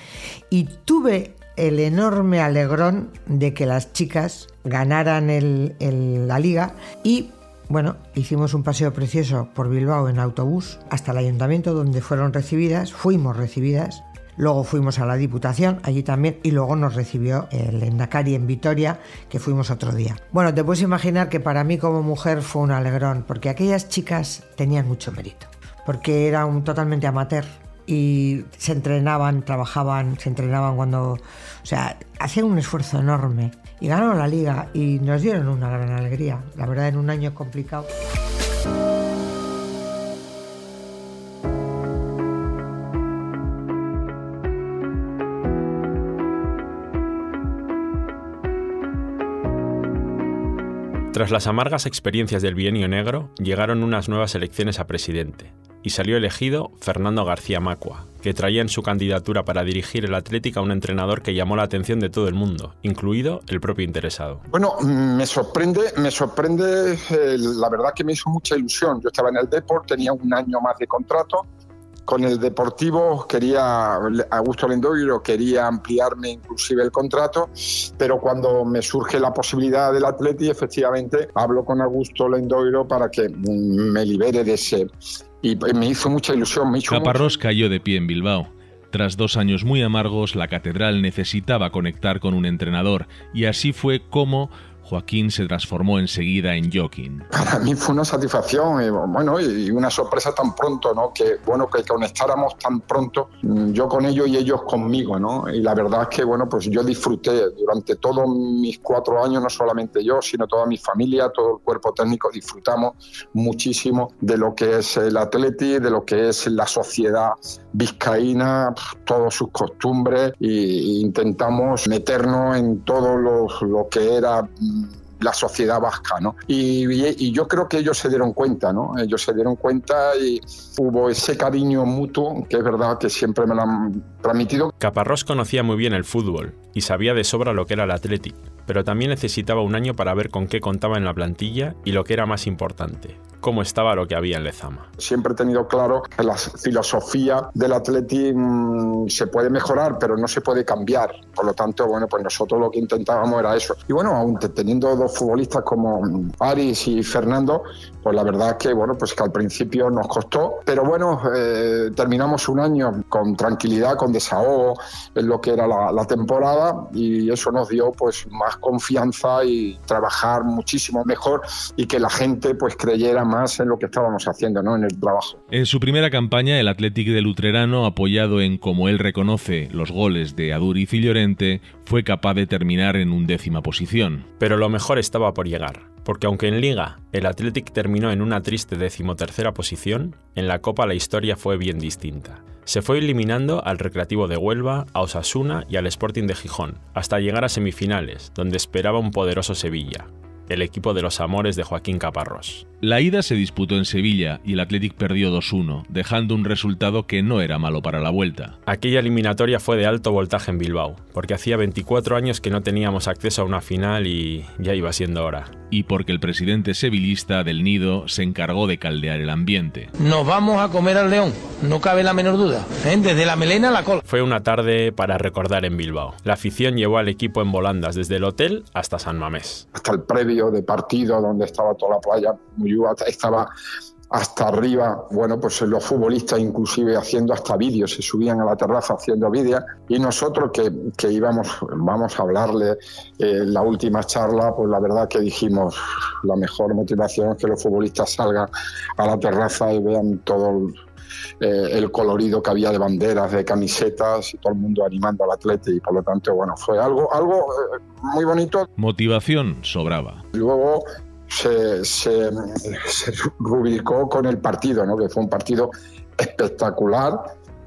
Y 0.49 0.63
tuve 0.83 1.35
el 1.57 1.79
enorme 1.79 2.41
alegrón 2.41 3.11
de 3.27 3.53
que 3.53 3.67
las 3.67 3.93
chicas 3.93 4.47
ganaran 4.63 5.27
la 5.77 6.39
liga 6.39 6.73
y 7.03 7.29
bueno, 7.69 7.97
hicimos 8.15 8.55
un 8.55 8.63
paseo 8.63 8.93
precioso 8.93 9.49
por 9.53 9.69
Bilbao 9.69 10.09
en 10.09 10.17
autobús 10.17 10.79
hasta 10.89 11.11
el 11.11 11.19
ayuntamiento 11.19 11.75
donde 11.75 12.01
fueron 12.01 12.33
recibidas, 12.33 12.91
fuimos 12.91 13.37
recibidas 13.37 14.03
Luego 14.35 14.63
fuimos 14.63 14.99
a 14.99 15.05
la 15.05 15.15
Diputación, 15.15 15.79
allí 15.83 16.03
también, 16.03 16.39
y 16.43 16.51
luego 16.51 16.75
nos 16.75 16.95
recibió 16.95 17.47
el 17.51 17.83
Endacari 17.83 18.35
en 18.35 18.47
Vitoria, 18.47 18.99
que 19.29 19.39
fuimos 19.39 19.69
otro 19.69 19.91
día. 19.91 20.15
Bueno, 20.31 20.53
te 20.53 20.63
puedes 20.63 20.81
imaginar 20.81 21.29
que 21.29 21.39
para 21.39 21.63
mí 21.63 21.77
como 21.77 22.01
mujer 22.01 22.41
fue 22.41 22.63
un 22.63 22.71
alegrón, 22.71 23.23
porque 23.27 23.49
aquellas 23.49 23.89
chicas 23.89 24.43
tenían 24.55 24.87
mucho 24.87 25.11
mérito, 25.11 25.47
porque 25.85 26.27
era 26.27 26.45
un 26.45 26.63
totalmente 26.63 27.07
amateur 27.07 27.45
y 27.85 28.45
se 28.57 28.71
entrenaban, 28.71 29.43
trabajaban, 29.43 30.17
se 30.19 30.29
entrenaban 30.29 30.75
cuando, 30.75 31.13
o 31.13 31.65
sea, 31.65 31.97
hacían 32.19 32.45
un 32.45 32.57
esfuerzo 32.57 32.99
enorme 32.99 33.51
y 33.79 33.87
ganaron 33.87 34.17
la 34.17 34.27
liga 34.27 34.69
y 34.73 34.99
nos 34.99 35.21
dieron 35.21 35.49
una 35.49 35.69
gran 35.69 35.91
alegría, 35.91 36.41
la 36.55 36.65
verdad 36.65 36.87
en 36.87 36.97
un 36.97 37.09
año 37.09 37.33
complicado. 37.33 37.85
Tras 51.13 51.29
las 51.29 51.45
amargas 51.45 51.85
experiencias 51.85 52.41
del 52.41 52.55
bienio 52.55 52.87
negro, 52.87 53.29
llegaron 53.37 53.83
unas 53.83 54.09
nuevas 54.09 54.33
elecciones 54.33 54.79
a 54.79 54.87
presidente. 54.87 55.53
y 55.85 55.89
salió 55.89 56.15
elegido 56.15 56.71
Fernando 56.79 57.25
García 57.25 57.59
Macua, 57.59 58.05
que 58.21 58.33
traía 58.33 58.61
en 58.61 58.69
su 58.69 58.81
candidatura 58.83 59.43
para 59.43 59.65
dirigir 59.65 60.05
el 60.05 60.15
Atlético 60.15 60.61
a 60.61 60.63
un 60.63 60.71
entrenador 60.71 61.21
que 61.21 61.33
llamó 61.33 61.57
la 61.57 61.63
atención 61.63 61.99
de 61.99 62.09
todo 62.09 62.29
el 62.29 62.33
mundo, 62.33 62.73
incluido 62.83 63.41
el 63.49 63.59
propio 63.59 63.83
interesado. 63.83 64.39
Bueno, 64.47 64.79
me 64.81 65.25
sorprende, 65.25 65.91
me 65.97 66.09
sorprende, 66.09 66.93
eh, 66.93 67.35
la 67.37 67.69
verdad 67.69 67.89
que 67.93 68.05
me 68.05 68.13
hizo 68.13 68.29
mucha 68.29 68.55
ilusión. 68.55 69.01
Yo 69.01 69.09
estaba 69.09 69.27
en 69.27 69.35
el 69.35 69.49
Deport, 69.49 69.85
tenía 69.85 70.13
un 70.13 70.33
año 70.33 70.61
más 70.61 70.77
de 70.77 70.87
contrato. 70.87 71.45
Con 72.05 72.23
el 72.25 72.37
Deportivo 72.37 73.25
quería, 73.27 73.95
Augusto 74.29 74.67
Lendoiro 74.67 75.23
quería 75.23 75.67
ampliarme 75.67 76.31
inclusive 76.31 76.83
el 76.83 76.91
contrato, 76.91 77.49
pero 77.97 78.19
cuando 78.19 78.65
me 78.65 78.81
surge 78.81 79.19
la 79.19 79.33
posibilidad 79.33 79.93
del 79.93 80.03
Atleti, 80.03 80.49
efectivamente 80.49 81.29
hablo 81.33 81.63
con 81.63 81.81
Augusto 81.81 82.27
Lendoiro 82.27 82.85
para 82.87 83.09
que 83.09 83.29
me 83.29 84.05
libere 84.05 84.43
de 84.43 84.53
ese, 84.53 84.87
y 85.41 85.55
me 85.55 85.87
hizo 85.87 86.09
mucha 86.09 86.33
ilusión. 86.33 86.71
Me 86.71 86.81
Caparrós 86.81 87.37
cayó 87.37 87.69
de 87.69 87.79
pie 87.79 87.97
en 87.97 88.07
Bilbao. 88.07 88.49
Tras 88.91 89.17
dos 89.17 89.37
años 89.37 89.63
muy 89.63 89.81
amargos, 89.81 90.35
la 90.35 90.47
catedral 90.47 91.01
necesitaba 91.01 91.71
conectar 91.71 92.19
con 92.19 92.35
un 92.35 92.45
entrenador, 92.45 93.07
y 93.33 93.45
así 93.45 93.73
fue 93.73 94.01
como 94.07 94.51
Joaquín 94.83 95.31
se 95.31 95.47
transformó 95.47 95.99
enseguida 95.99 96.55
en 96.55 96.71
Joaquín. 96.71 97.23
Para 97.31 97.59
mí 97.59 97.73
fue 97.75 97.93
una 97.93 98.05
satisfacción 98.05 98.83
y, 98.83 98.89
bueno, 98.89 99.39
y 99.39 99.71
una 99.71 99.89
sorpresa 99.89 100.33
tan 100.35 100.55
pronto, 100.55 100.93
¿no? 100.93 101.11
Que 101.13 101.37
bueno, 101.45 101.69
que 101.69 101.83
conectáramos 101.83 102.57
tan 102.57 102.81
pronto, 102.81 103.29
mm, 103.41 103.71
yo 103.71 103.87
con 103.87 104.05
ellos 104.05 104.27
y 104.27 104.37
ellos 104.37 104.63
conmigo, 104.63 105.17
¿no? 105.19 105.49
Y 105.49 105.61
la 105.61 105.73
verdad 105.73 106.03
es 106.03 106.07
que 106.09 106.23
bueno, 106.23 106.47
pues 106.49 106.69
yo 106.69 106.83
disfruté 106.83 107.49
durante 107.51 107.95
todos 107.95 108.27
mis 108.27 108.79
cuatro 108.79 109.23
años, 109.23 109.41
no 109.41 109.49
solamente 109.49 110.03
yo, 110.03 110.21
sino 110.21 110.47
toda 110.47 110.65
mi 110.65 110.77
familia, 110.77 111.29
todo 111.29 111.57
el 111.57 111.63
cuerpo 111.63 111.93
técnico, 111.93 112.29
disfrutamos 112.31 112.93
muchísimo 113.33 114.13
de 114.19 114.37
lo 114.37 114.53
que 114.53 114.79
es 114.79 114.97
el 114.97 115.17
atleti, 115.17 115.79
de 115.79 115.89
lo 115.89 116.03
que 116.05 116.29
es 116.29 116.47
la 116.47 116.67
sociedad 116.67 117.31
vizcaína, 117.73 118.73
todas 119.05 119.33
sus 119.33 119.49
costumbres 119.51 120.33
e 120.39 120.47
intentamos 121.01 121.87
meternos 121.87 122.57
en 122.57 122.81
todo 122.81 123.17
lo, 123.17 123.47
lo 123.61 123.87
que 123.89 124.15
era 124.15 124.47
la 125.23 125.33
sociedad 125.33 125.79
vasca, 125.79 126.19
¿no? 126.19 126.35
Y, 126.47 127.31
yo 127.31 127.47
creo 127.47 127.67
que 127.67 127.77
ellos 127.77 127.97
se 127.97 128.09
dieron 128.09 128.33
cuenta, 128.33 128.71
¿no? 128.71 128.93
Ellos 128.97 129.23
se 129.23 129.33
dieron 129.33 129.55
cuenta 129.55 130.15
y 130.15 130.39
hubo 130.77 131.09
ese 131.09 131.35
cariño 131.37 131.85
mutuo 131.85 132.45
que 132.47 132.57
es 132.57 132.63
verdad 132.63 132.97
que 132.99 133.09
siempre 133.09 133.45
me 133.47 133.55
lo 133.55 133.61
han 133.61 134.03
transmitido. 134.21 134.73
Caparrós 134.77 135.23
conocía 135.23 135.63
muy 135.63 135.77
bien 135.77 135.93
el 135.93 136.03
fútbol 136.03 136.53
y 136.73 136.81
sabía 136.81 137.13
de 137.13 137.23
sobra 137.23 137.53
lo 137.53 137.65
que 137.65 137.73
era 137.73 137.85
el 137.85 137.91
Athletic, 137.91 138.35
pero 138.65 138.83
también 138.83 139.09
necesitaba 139.09 139.61
un 139.61 139.75
año 139.75 139.95
para 139.95 140.13
ver 140.13 140.29
con 140.29 140.47
qué 140.47 140.59
contaba 140.59 140.97
en 140.97 141.05
la 141.05 141.13
plantilla 141.13 141.75
y 141.83 141.91
lo 141.91 142.03
que 142.03 142.13
era 142.13 142.25
más 142.25 142.47
importante, 142.47 143.17
cómo 143.43 143.61
estaba 143.61 143.93
lo 143.93 144.07
que 144.07 144.15
había 144.15 144.37
en 144.37 144.45
Lezama. 144.45 144.87
Siempre 144.97 145.33
he 145.33 145.35
tenido 145.35 145.67
claro 145.67 146.01
que 146.03 146.23
la 146.23 146.35
filosofía 146.35 147.49
del 147.53 147.73
Atleti 147.73 148.31
mm, 148.33 149.09
se 149.09 149.27
puede 149.27 149.49
mejorar, 149.49 149.97
pero 149.99 150.15
no 150.15 150.27
se 150.29 150.39
puede 150.39 150.63
cambiar. 150.63 151.11
Por 151.35 151.45
lo 151.45 151.53
tanto, 151.53 151.85
bueno, 151.85 152.07
pues 152.07 152.23
nosotros 152.23 152.59
lo 152.59 152.71
que 152.71 152.79
intentábamos 152.79 153.39
era 153.39 153.55
eso. 153.55 153.75
Y 153.87 153.91
bueno, 153.91 154.15
aún 154.15 154.39
teniendo 154.39 154.95
dos 154.95 155.17
futbolistas 155.17 155.61
como 155.63 156.01
Aris 156.39 156.87
y 156.87 157.03
Fernando, 157.03 157.63
pues 158.01 158.15
la 158.15 158.23
verdad 158.23 158.57
que, 158.57 158.73
bueno, 158.73 158.97
pues 158.97 159.13
que 159.13 159.23
al 159.23 159.31
principio 159.31 159.89
nos 159.89 160.07
costó, 160.07 160.59
pero 160.63 160.85
bueno, 160.85 161.21
eh, 161.35 161.91
terminamos 161.95 162.47
un 162.47 162.61
año 162.61 163.03
con 163.09 163.35
tranquilidad, 163.35 163.97
con 163.97 164.13
desahogo 164.13 164.75
en 165.15 165.27
lo 165.27 165.41
que 165.41 165.51
era 165.51 165.67
la, 165.67 165.91
la 165.91 166.05
temporada 166.05 166.87
y 166.93 167.29
eso 167.29 167.51
nos 167.51 167.67
dio 167.67 167.91
pues 167.91 168.25
más 168.31 168.52
confianza 168.57 169.43
y 169.45 169.77
trabajar 169.85 170.43
muchísimo 170.43 171.03
mejor 171.05 171.41
y 171.75 171.85
que 171.85 171.99
la 171.99 172.09
gente 172.09 172.55
pues 172.55 172.75
creyera 172.75 173.23
más 173.23 173.59
en 173.59 173.69
lo 173.69 173.77
que 173.77 173.85
estábamos 173.85 174.27
haciendo, 174.27 174.61
¿no? 174.61 174.75
En 174.75 174.83
el 174.83 174.99
trabajo. 174.99 175.37
En 175.51 175.65
su 175.65 175.79
primera 175.79 176.09
campaña, 176.09 176.59
el 176.59 176.67
Athletic 176.67 177.07
de 177.09 177.21
Lutrerano, 177.21 177.85
apoyado 177.85 178.41
en, 178.41 178.57
como 178.57 178.89
él 178.89 178.99
reconoce, 178.99 179.69
los 179.71 179.91
goles 179.91 180.35
de 180.35 180.53
Aduriz 180.53 180.93
y 180.93 181.01
Llorente, 181.01 181.61
fue 181.85 182.03
capaz 182.03 182.33
de 182.33 182.47
terminar 182.47 182.95
en 182.95 183.11
undécima 183.11 183.61
posición. 183.61 184.25
Pero 184.39 184.57
lo 184.57 184.69
mejor 184.69 184.99
estaba 184.99 185.33
por 185.33 185.47
llegar, 185.47 185.81
porque 186.03 186.27
aunque 186.27 186.47
en 186.47 186.61
Liga 186.61 186.97
el 187.11 187.25
Athletic 187.25 187.71
terminó 187.71 188.11
en 188.11 188.21
una 188.21 188.41
triste 188.41 188.75
decimotercera 188.75 189.53
posición, 189.53 190.15
en 190.35 190.47
la 190.47 190.59
Copa 190.59 190.85
la 190.85 190.95
historia 190.95 191.35
fue 191.35 191.57
bien 191.57 191.79
distinta. 191.79 192.41
Se 192.65 192.81
fue 192.81 192.97
eliminando 192.97 193.63
al 193.65 193.77
Recreativo 193.77 194.27
de 194.27 194.37
Huelva, 194.37 194.85
a 194.93 195.01
Osasuna 195.01 195.65
y 195.69 195.75
al 195.75 195.85
Sporting 195.87 196.27
de 196.27 196.35
Gijón, 196.35 196.79
hasta 196.93 197.19
llegar 197.19 197.43
a 197.43 197.49
semifinales, 197.49 198.31
donde 198.33 198.57
esperaba 198.57 198.99
un 198.99 199.11
poderoso 199.11 199.53
Sevilla, 199.53 200.07
el 200.49 200.61
equipo 200.61 200.93
de 200.93 201.01
los 201.01 201.19
amores 201.19 201.55
de 201.55 201.63
Joaquín 201.63 201.99
Caparrós. 201.99 202.67
La 202.81 202.99
ida 202.99 203.21
se 203.21 203.35
disputó 203.35 203.77
en 203.77 203.85
Sevilla 203.85 204.41
y 204.43 204.53
el 204.53 204.59
Athletic 204.59 204.95
perdió 204.95 205.33
2-1, 205.33 205.85
dejando 205.87 206.35
un 206.35 206.43
resultado 206.43 207.07
que 207.07 207.23
no 207.23 207.39
era 207.39 207.57
malo 207.57 207.81
para 207.81 208.01
la 208.01 208.09
vuelta. 208.09 208.57
Aquella 208.65 208.99
eliminatoria 208.99 209.61
fue 209.61 209.77
de 209.77 209.85
alto 209.85 210.11
voltaje 210.11 210.51
en 210.51 210.57
Bilbao, 210.57 210.97
porque 211.13 211.33
hacía 211.33 211.55
24 211.55 212.17
años 212.17 212.41
que 212.41 212.49
no 212.49 212.61
teníamos 212.61 213.07
acceso 213.07 213.41
a 213.41 213.45
una 213.45 213.61
final 213.61 214.05
y 214.05 214.45
ya 214.59 214.75
iba 214.75 214.91
siendo 214.91 215.23
hora. 215.23 215.49
Y 215.69 215.83
porque 215.83 216.11
el 216.11 216.19
presidente 216.19 216.73
sevillista 216.73 217.43
del 217.43 217.63
Nido 217.63 218.09
se 218.09 218.21
encargó 218.21 218.67
de 218.67 218.77
caldear 218.77 219.21
el 219.21 219.29
ambiente. 219.29 219.89
Nos 219.99 220.27
vamos 220.27 220.61
a 220.61 220.67
comer 220.67 220.97
al 220.97 221.09
león, 221.09 221.33
no 221.61 221.79
cabe 221.79 222.03
la 222.03 222.13
menor 222.13 222.35
duda, 222.35 222.67
¿eh? 222.85 222.97
desde 222.97 223.25
la 223.25 223.37
melena 223.37 223.69
a 223.69 223.71
la 223.71 223.83
cola. 223.83 224.01
Fue 224.03 224.21
una 224.21 224.43
tarde 224.43 224.91
para 224.91 225.17
recordar 225.17 225.63
en 225.63 225.77
Bilbao. 225.77 226.15
La 226.25 226.33
afición 226.33 226.75
llevó 226.75 226.97
al 226.97 227.07
equipo 227.07 227.41
en 227.41 227.51
volandas 227.53 227.95
desde 227.95 228.17
el 228.17 228.25
hotel 228.25 228.65
hasta 228.73 228.99
San 228.99 229.17
Mamés. 229.17 229.69
Hasta 229.71 229.93
el 229.93 230.01
previo 230.01 230.32
de 230.33 230.63
partido 230.63 231.21
donde 231.21 231.45
estaba 231.45 231.75
toda 231.75 231.95
la 231.95 231.99
playa 231.99 232.33
muy 232.57 232.73
estaba 233.07 233.49
hasta 234.13 234.49
arriba, 234.49 235.07
bueno, 235.09 235.39
pues 235.39 235.59
los 235.61 235.83
futbolistas 235.83 236.37
inclusive 236.39 236.95
haciendo 236.95 237.33
hasta 237.33 237.57
vídeos, 237.57 237.95
se 237.95 238.03
subían 238.03 238.39
a 238.41 238.45
la 238.45 238.55
terraza 238.55 238.93
haciendo 238.93 239.27
vídeos 239.31 239.63
y 239.89 239.97
nosotros 239.97 240.51
que, 240.53 240.71
que, 240.95 241.11
íbamos, 241.11 241.47
vamos 241.77 242.19
a 242.19 242.21
hablarle 242.21 242.77
eh, 243.17 243.41
la 243.45 243.63
última 243.63 244.03
charla, 244.03 244.53
pues 244.55 244.69
la 244.69 244.79
verdad 244.79 245.07
que 245.07 245.19
dijimos, 245.19 245.75
la 246.23 246.35
mejor 246.35 246.75
motivación 246.75 247.31
es 247.31 247.37
que 247.37 247.47
los 247.47 247.63
futbolistas 247.63 248.11
salgan 248.13 248.47
a 248.97 249.07
la 249.07 249.17
terraza 249.17 249.73
y 249.73 249.81
vean 249.81 250.19
todo 250.19 250.67
eh, 251.39 251.69
el, 251.71 251.91
colorido 251.91 252.41
que 252.41 252.49
había 252.49 252.71
de 252.71 252.77
banderas, 252.77 253.31
de 253.31 253.43
camisetas 253.43 254.33
y 254.33 254.37
todo 254.37 254.53
el 254.53 254.59
mundo 254.59 254.85
animando 254.85 255.23
al 255.23 255.31
atleta 255.31 255.71
y 255.71 255.79
por 255.79 255.93
lo 255.93 256.03
tanto, 256.03 256.33
bueno, 256.33 256.55
fue 256.57 256.79
algo, 256.79 257.13
algo 257.13 257.35
eh, 257.35 257.79
muy 258.01 258.25
bonito. 258.25 258.69
Motivación 258.75 259.57
sobraba. 259.61 260.23
Luego 260.33 260.83
se, 261.27 261.83
se, 261.83 262.29
rubricó 263.39 264.07
con 264.07 264.25
el 264.25 264.37
partido, 264.37 264.85
¿no? 264.85 264.97
que 264.97 265.09
fue 265.09 265.23
un 265.23 265.29
partido 265.29 265.71
espectacular. 266.17 267.19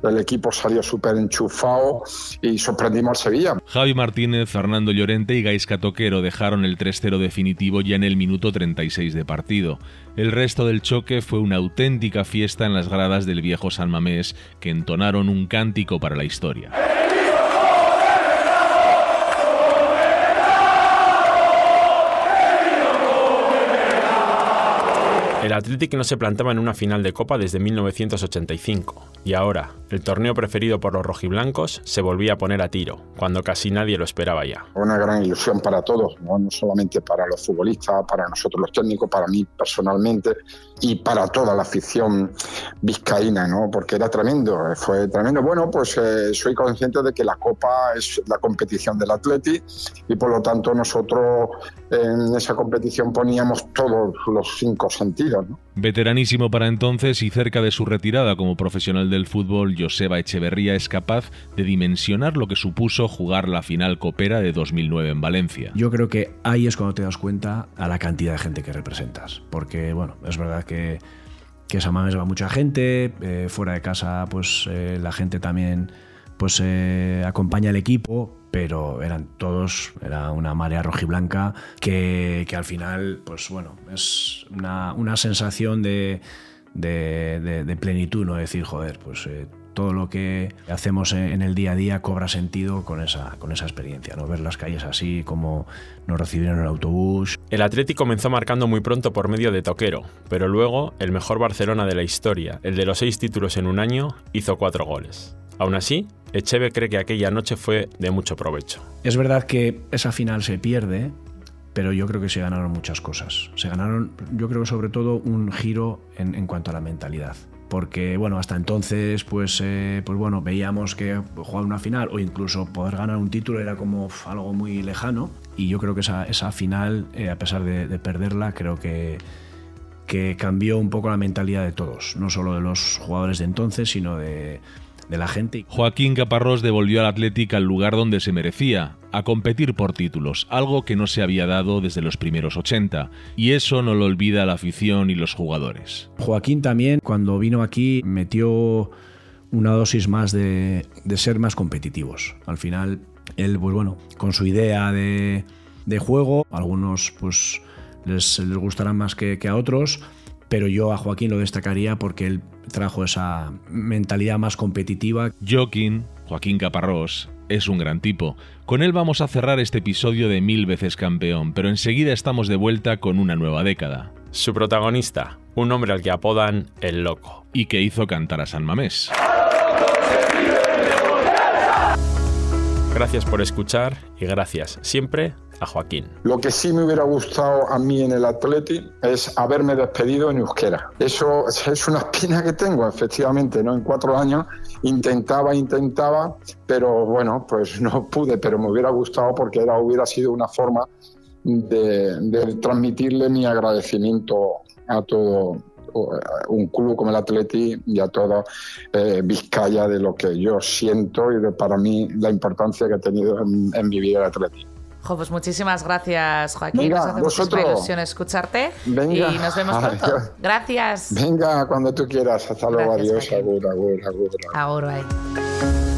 El 0.02 0.18
equipo 0.18 0.52
salió 0.52 0.82
súper 0.82 1.16
enchufado 1.16 2.02
y 2.42 2.59
sorprendimos 2.59 3.11
al 3.11 3.16
Sevilla. 3.16 3.56
Javi 3.66 3.94
Martínez, 3.94 4.48
Fernando 4.48 4.92
Llorente 4.92 5.35
y 5.35 5.42
Gaisca 5.42 5.78
Toquero 5.78 6.22
dejaron 6.22 6.64
el 6.64 6.78
3-0 6.78 7.18
definitivo 7.18 7.80
ya 7.80 7.96
en 7.96 8.04
el 8.04 8.16
minuto 8.16 8.52
36 8.52 9.14
de 9.14 9.24
partido. 9.24 9.78
El 10.16 10.32
resto 10.32 10.66
del 10.66 10.82
choque 10.82 11.22
fue 11.22 11.40
una 11.40 11.56
auténtica 11.56 12.24
fiesta 12.24 12.66
en 12.66 12.74
las 12.74 12.88
gradas 12.88 13.26
del 13.26 13.42
viejo 13.42 13.70
San 13.70 13.90
Mamés 13.90 14.37
que 14.61 14.70
entonaron 14.70 15.28
un 15.28 15.46
cántico 15.46 15.98
para 15.98 16.16
la 16.16 16.24
historia. 16.24 16.70
El 25.46 25.52
Athletic 25.52 25.94
no 25.94 26.02
se 26.02 26.16
plantaba 26.16 26.50
en 26.50 26.59
una 26.59 26.74
final 26.74 27.04
de 27.04 27.12
Copa 27.12 27.38
desde 27.38 27.61
1985 27.61 29.04
y 29.22 29.35
ahora, 29.35 29.70
el 29.90 30.02
torneo 30.02 30.35
preferido 30.35 30.80
por 30.80 30.94
los 30.94 31.06
rojiblancos 31.06 31.80
se 31.85 32.00
volvía 32.00 32.32
a 32.32 32.38
poner 32.38 32.62
a 32.62 32.68
tiro, 32.68 32.98
cuando 33.16 33.44
casi 33.44 33.70
nadie 33.70 33.96
lo 33.96 34.04
esperaba 34.04 34.44
ya. 34.44 34.64
Una 34.74 34.98
gran 34.98 35.24
ilusión 35.24 35.61
para 35.61 35.82
todos, 35.82 36.16
no, 36.20 36.38
solamente 36.50 37.00
para 37.00 37.26
los 37.28 37.46
futbolistas, 37.46 38.04
para 38.09 38.28
nosotros 38.28 38.61
los 38.61 38.72
técnicos, 38.72 39.09
para 39.09 39.28
mí 39.28 39.44
personalmente 39.44 40.30
y 40.80 40.96
para 40.96 41.28
toda 41.28 41.54
la 41.54 41.62
afición 41.62 42.32
vizcaína, 42.82 43.46
¿no? 43.46 43.68
porque 43.70 43.96
era 43.96 44.09
tremendo, 44.09 44.59
fue 44.74 45.09
tremendo. 45.09 45.42
Bueno, 45.42 45.70
pues 45.70 45.96
eh, 45.96 46.35
soy 46.35 46.54
consciente 46.54 47.02
de 47.02 47.12
que 47.12 47.24
la 47.24 47.37
Copa 47.37 47.94
es 47.96 48.20
la 48.26 48.38
competición 48.38 48.98
del 48.98 49.11
Athletic 49.11 49.62
y 50.09 50.16
por 50.16 50.30
lo 50.30 50.42
tanto 50.42 50.74
nosotros 50.74 51.50
en 51.90 52.35
esa 52.37 52.54
competición 52.54 53.12
poníamos 53.12 53.72
todos 53.72 54.14
los 54.26 54.56
cinco 54.59 54.90
sentidos 54.90 55.36
Veteranísimo 55.75 56.51
para 56.51 56.68
entonces 56.68 57.22
y 57.22 57.31
cerca 57.31 57.62
de 57.62 57.70
su 57.70 57.85
retirada 57.85 58.37
como 58.37 58.57
profesional 58.57 59.11
del 59.11 59.27
fútbol, 59.27 59.75
Joseba 59.79 60.18
Echeverría 60.18 60.75
es 60.75 60.88
capaz 60.88 61.31
de 61.57 61.64
dimensionar 61.64 62.37
lo 62.37 62.46
que 62.46 62.57
supuso 62.57 63.09
jugar 63.09 63.49
la 63.49 63.62
final 63.62 63.99
copera 63.99 64.40
de 64.40 64.53
2009 64.53 65.11
en 65.11 65.20
Valencia. 65.20 65.72
Yo 65.75 65.90
creo 65.90 66.09
que 66.09 66.31
ahí 66.44 66.66
es 66.66 66.77
cuando 66.77 66.94
te 66.94 67.03
das 67.03 67.18
cuenta 67.18 67.68
a 67.77 67.88
la 67.88 67.99
cantidad 67.99 68.33
de 68.33 68.38
gente 68.38 68.62
que 68.62 68.72
representas, 68.72 69.42
porque 69.51 69.92
bueno, 69.92 70.16
es 70.27 70.38
verdad 70.38 70.64
que 70.64 70.99
que 71.68 71.81
Samames 71.81 72.16
va 72.16 72.25
mucha 72.25 72.49
gente, 72.49 73.12
eh, 73.20 73.46
fuera 73.49 73.72
de 73.72 73.81
casa 73.81 74.25
pues 74.31 74.68
eh, 74.70 74.99
la 75.03 75.12
gente 75.12 75.40
también 75.40 75.90
pues 76.37 76.61
eh, 76.62 77.25
acompaña 77.27 77.70
al 77.70 77.77
equipo, 77.77 78.37
pero 78.57 79.03
eran 79.03 79.27
todos, 79.37 79.92
era 80.01 80.31
una 80.31 80.55
marea 80.55 80.83
rojiblanca 80.83 81.53
que, 81.79 82.47
que 82.49 82.57
al 82.57 82.64
final, 82.64 83.21
pues 83.23 83.51
bueno, 83.51 83.77
es 83.92 84.47
una, 84.51 84.95
una 84.95 85.19
sensación 85.19 85.83
de, 85.83 86.23
de, 86.73 87.77
plenitud, 87.79 88.25
¿no? 88.25 88.37
Decir, 88.37 88.64
joder, 88.64 88.99
pues 88.99 89.27
eh, 89.27 89.47
todo 89.75 89.92
lo 89.92 90.09
que 90.09 90.55
hacemos 90.71 91.12
en 91.12 91.42
el 91.42 91.55
día 91.55 91.73
a 91.73 91.75
día 91.75 92.01
cobra 92.01 92.29
sentido 92.29 92.83
con 92.83 93.03
esa, 93.03 93.37
con 93.38 93.53
esa 93.53 93.66
experiencia, 93.66 94.16
¿no? 94.16 94.27
Ver 94.27 94.40
las 94.40 94.57
calles 94.57 94.85
así, 94.85 95.23
como 95.23 95.66
nos 96.07 96.19
recibieron 96.19 96.59
el 96.61 96.66
autobús. 96.66 97.38
El 97.51 97.61
Atlético 97.61 98.05
comenzó 98.05 98.31
marcando 98.31 98.66
muy 98.66 98.81
pronto 98.81 99.12
por 99.12 99.29
medio 99.29 99.53
de 99.53 99.61
Toquero, 99.61 100.05
pero 100.31 100.49
luego 100.49 100.95
el 100.99 101.12
mejor 101.12 101.38
Barcelona 101.38 101.85
de 101.85 101.95
la 101.95 102.05
historia, 102.05 102.59
el 102.62 102.75
de 102.75 102.87
los 102.87 102.97
seis 102.97 103.19
títulos 103.19 103.59
en 103.59 103.66
un 103.66 103.79
año, 103.81 104.16
hizo 104.33 104.57
cuatro 104.57 104.87
goles. 104.87 105.37
Aún 105.59 105.75
así, 105.75 106.07
Echeve 106.33 106.71
cree 106.71 106.88
que 106.88 106.99
aquella 106.99 107.31
noche 107.31 107.57
fue 107.57 107.88
de 107.99 108.11
mucho 108.11 108.37
provecho. 108.37 108.83
Es 109.05 109.16
verdad 109.16 109.45
que 109.45 109.81
esa 109.90 110.12
final 110.12 110.42
se 110.42 110.59
pierde, 110.59 111.12
pero 111.73 111.92
yo 111.92 112.07
creo 112.07 112.21
que 112.21 112.29
se 112.29 112.40
ganaron 112.40 112.73
muchas 112.73 113.01
cosas. 113.01 113.51
Se 113.55 113.69
ganaron, 113.69 114.12
yo 114.33 114.49
creo 114.49 114.66
sobre 114.66 114.88
todo 114.88 115.16
un 115.16 115.53
giro 115.53 116.01
en, 116.19 116.47
cuanto 116.47 116.71
a 116.71 116.75
la 116.75 116.81
mentalidad. 116.81 117.37
Porque, 117.69 118.16
bueno, 118.16 118.38
hasta 118.38 118.55
entonces, 118.55 119.25
pues, 119.25 119.61
eh, 119.62 120.01
pues 120.05 120.16
bueno, 120.16 120.40
veíamos 120.40 120.95
que 120.95 121.21
jugar 121.37 121.64
una 121.64 121.81
final 121.81 122.09
o 122.12 122.21
incluso 122.21 122.66
poder 122.73 122.97
ganar 122.97 123.16
un 123.16 123.29
título 123.29 123.61
era 123.61 123.77
como 123.77 124.09
algo 124.25 124.53
muy 124.53 124.83
lejano. 124.83 125.31
Y 125.57 125.69
yo 125.69 125.79
creo 125.79 125.95
que 125.95 126.01
esa, 126.01 126.25
esa 126.25 126.53
final, 126.53 127.07
eh, 127.12 127.29
a 127.29 127.38
pesar 127.38 127.64
de, 127.64 127.88
de 127.88 127.99
perderla, 127.99 128.53
creo 128.53 128.77
que, 128.77 129.19
que 130.07 130.37
cambió 130.38 130.79
un 130.79 130.90
poco 130.90 131.11
la 131.11 131.16
mentalidad 131.16 131.64
de 131.64 131.73
todos. 131.73 132.16
No 132.16 132.31
solo 132.31 132.55
de 132.55 132.61
los 132.61 132.99
jugadores 132.99 133.38
de 133.38 133.47
entonces, 133.47 133.90
sino 133.90 134.16
de, 134.16 134.61
de 135.09 135.19
la 135.19 135.29
gente. 135.29 135.64
Joaquín 135.69 136.14
Caparrós 136.14 136.62
devolvió 136.62 137.01
al 137.01 137.07
Atlético 137.07 137.57
al 137.57 137.64
lugar 137.64 137.95
donde 137.95 138.21
se 138.21 138.33
merecía, 138.33 138.97
a 139.12 139.23
competir 139.23 139.75
por 139.75 139.92
títulos, 139.92 140.47
algo 140.51 140.85
que 140.85 140.97
no 140.97 141.07
se 141.07 141.23
había 141.23 141.47
dado 141.47 141.81
desde 141.81 142.03
los 142.03 142.16
primeros 142.16 142.57
80, 142.57 143.11
y 143.37 143.53
eso 143.53 143.83
no 143.83 143.95
lo 143.95 144.05
olvida 144.05 144.47
la 144.47 144.55
afición 144.55 145.11
y 145.11 145.14
los 145.14 145.35
jugadores. 145.35 146.11
Joaquín 146.19 146.62
también, 146.62 147.01
cuando 147.03 147.38
vino 147.38 147.62
aquí, 147.62 148.03
metió 148.05 148.90
una 149.51 149.71
dosis 149.71 150.09
más 150.09 150.33
de, 150.33 150.87
ser 151.14 151.38
más 151.38 151.55
competitivos. 151.55 152.37
Al 152.47 152.59
final, 152.59 153.01
él, 153.37 153.59
pues 153.59 153.75
bueno, 153.75 153.97
con 154.19 154.33
su 154.33 154.47
idea 154.47 154.92
de, 154.92 155.45
juego, 155.99 156.47
algunos 156.51 157.12
pues 157.19 157.62
les, 158.05 158.38
les 158.38 158.59
gustarán 158.59 158.97
más 158.97 159.14
que, 159.14 159.38
que 159.38 159.49
a 159.49 159.57
otros, 159.57 160.01
pero 160.48 160.66
yo 160.68 160.92
a 160.92 160.96
Joaquín 160.96 161.30
lo 161.30 161.38
destacaría 161.38 161.96
porque 161.96 162.26
él 162.26 162.42
trajo 162.72 163.04
esa 163.04 163.52
mentalidad 163.68 164.38
más 164.38 164.56
competitiva. 164.56 165.30
Joaquín, 165.46 166.04
Joaquín 166.26 166.59
Caparrós, 166.59 167.28
es 167.48 167.68
un 167.68 167.78
gran 167.78 168.00
tipo. 168.00 168.37
Con 168.64 168.82
él 168.82 168.92
vamos 168.92 169.20
a 169.20 169.28
cerrar 169.28 169.61
este 169.61 169.78
episodio 169.78 170.28
de 170.28 170.40
Mil 170.40 170.66
veces 170.66 170.96
campeón, 170.96 171.52
pero 171.52 171.68
enseguida 171.68 172.12
estamos 172.12 172.48
de 172.48 172.56
vuelta 172.56 172.98
con 172.98 173.18
una 173.18 173.37
nueva 173.37 173.62
década. 173.62 174.12
Su 174.30 174.52
protagonista, 174.52 175.38
un 175.54 175.72
hombre 175.72 175.92
al 175.92 176.02
que 176.02 176.11
apodan 176.11 176.66
El 176.80 177.04
Loco. 177.04 177.46
Y 177.52 177.66
que 177.66 177.80
hizo 177.80 178.06
cantar 178.06 178.40
a 178.40 178.46
San 178.46 178.64
Mamés. 178.64 179.11
Gracias 182.94 183.26
por 183.26 183.42
escuchar 183.42 183.98
y 184.18 184.24
gracias 184.24 184.78
siempre 184.80 185.35
a 185.61 185.66
Joaquín. 185.66 186.07
Lo 186.23 186.38
que 186.38 186.51
sí 186.51 186.73
me 186.73 186.85
hubiera 186.85 187.05
gustado 187.05 187.69
a 187.69 187.79
mí 187.79 188.03
en 188.03 188.12
el 188.12 188.25
Atleti 188.25 188.88
es 189.03 189.37
haberme 189.38 189.75
despedido 189.75 190.31
en 190.31 190.38
euskera. 190.38 190.90
Eso 190.99 191.45
es 191.49 191.88
una 191.88 191.99
espina 191.99 192.42
que 192.42 192.53
tengo, 192.53 192.87
efectivamente, 192.87 193.62
¿no? 193.62 193.75
En 193.75 193.83
cuatro 193.83 194.16
años 194.16 194.47
intentaba, 194.83 195.55
intentaba, 195.55 196.37
pero 196.66 197.07
bueno, 197.07 197.47
pues 197.49 197.81
no 197.81 198.09
pude, 198.09 198.38
pero 198.38 198.59
me 198.59 198.71
hubiera 198.71 198.90
gustado 198.90 199.35
porque 199.35 199.61
era, 199.61 199.79
hubiera 199.79 200.07
sido 200.07 200.33
una 200.33 200.49
forma 200.49 200.87
de, 201.45 202.59
transmitirle 202.61 203.29
mi 203.29 203.47
agradecimiento 203.47 204.62
a 204.88 205.03
todo 205.03 205.57
un 206.49 206.66
club 206.66 206.95
como 206.95 207.09
el 207.09 207.16
Atleti 207.16 207.75
y 207.87 208.01
a 208.01 208.09
toda 208.09 208.45
eh, 208.92 209.23
Vizcaya 209.25 209.88
de 209.88 209.99
lo 209.99 210.14
que 210.14 210.38
yo 210.38 210.61
siento 210.61 211.33
y 211.33 211.40
de 211.40 211.53
para 211.53 211.79
mí 211.79 212.07
la 212.19 212.29
importancia 212.29 212.87
que 212.87 212.95
ha 212.95 212.99
tenido 212.99 213.40
en, 213.40 213.71
en 213.73 213.88
mi 213.88 213.99
vida 214.01 214.19
el 214.19 214.25
Atleti 214.27 214.66
pues 215.14 215.31
muchísimas 215.31 215.85
gracias, 215.85 216.57
Joaquín. 216.57 216.81
Venga, 216.81 216.97
nos 216.97 217.07
hace 217.07 217.21
muchísima 217.21 217.61
ilusión 217.62 217.99
escucharte. 218.01 218.73
Venga. 218.87 219.29
Y 219.29 219.38
nos 219.38 219.55
vemos 219.55 219.77
pronto. 219.77 220.07
Gracias. 220.38 221.12
Venga, 221.12 221.66
cuando 221.66 221.95
tú 221.95 222.07
quieras. 222.09 222.51
Hasta 222.51 222.71
luego. 222.71 222.92
Adiós. 222.92 223.31
Agur, 223.33 223.66
agur, 223.66 224.01
agur. 224.07 224.31
Ahora. 224.55 225.95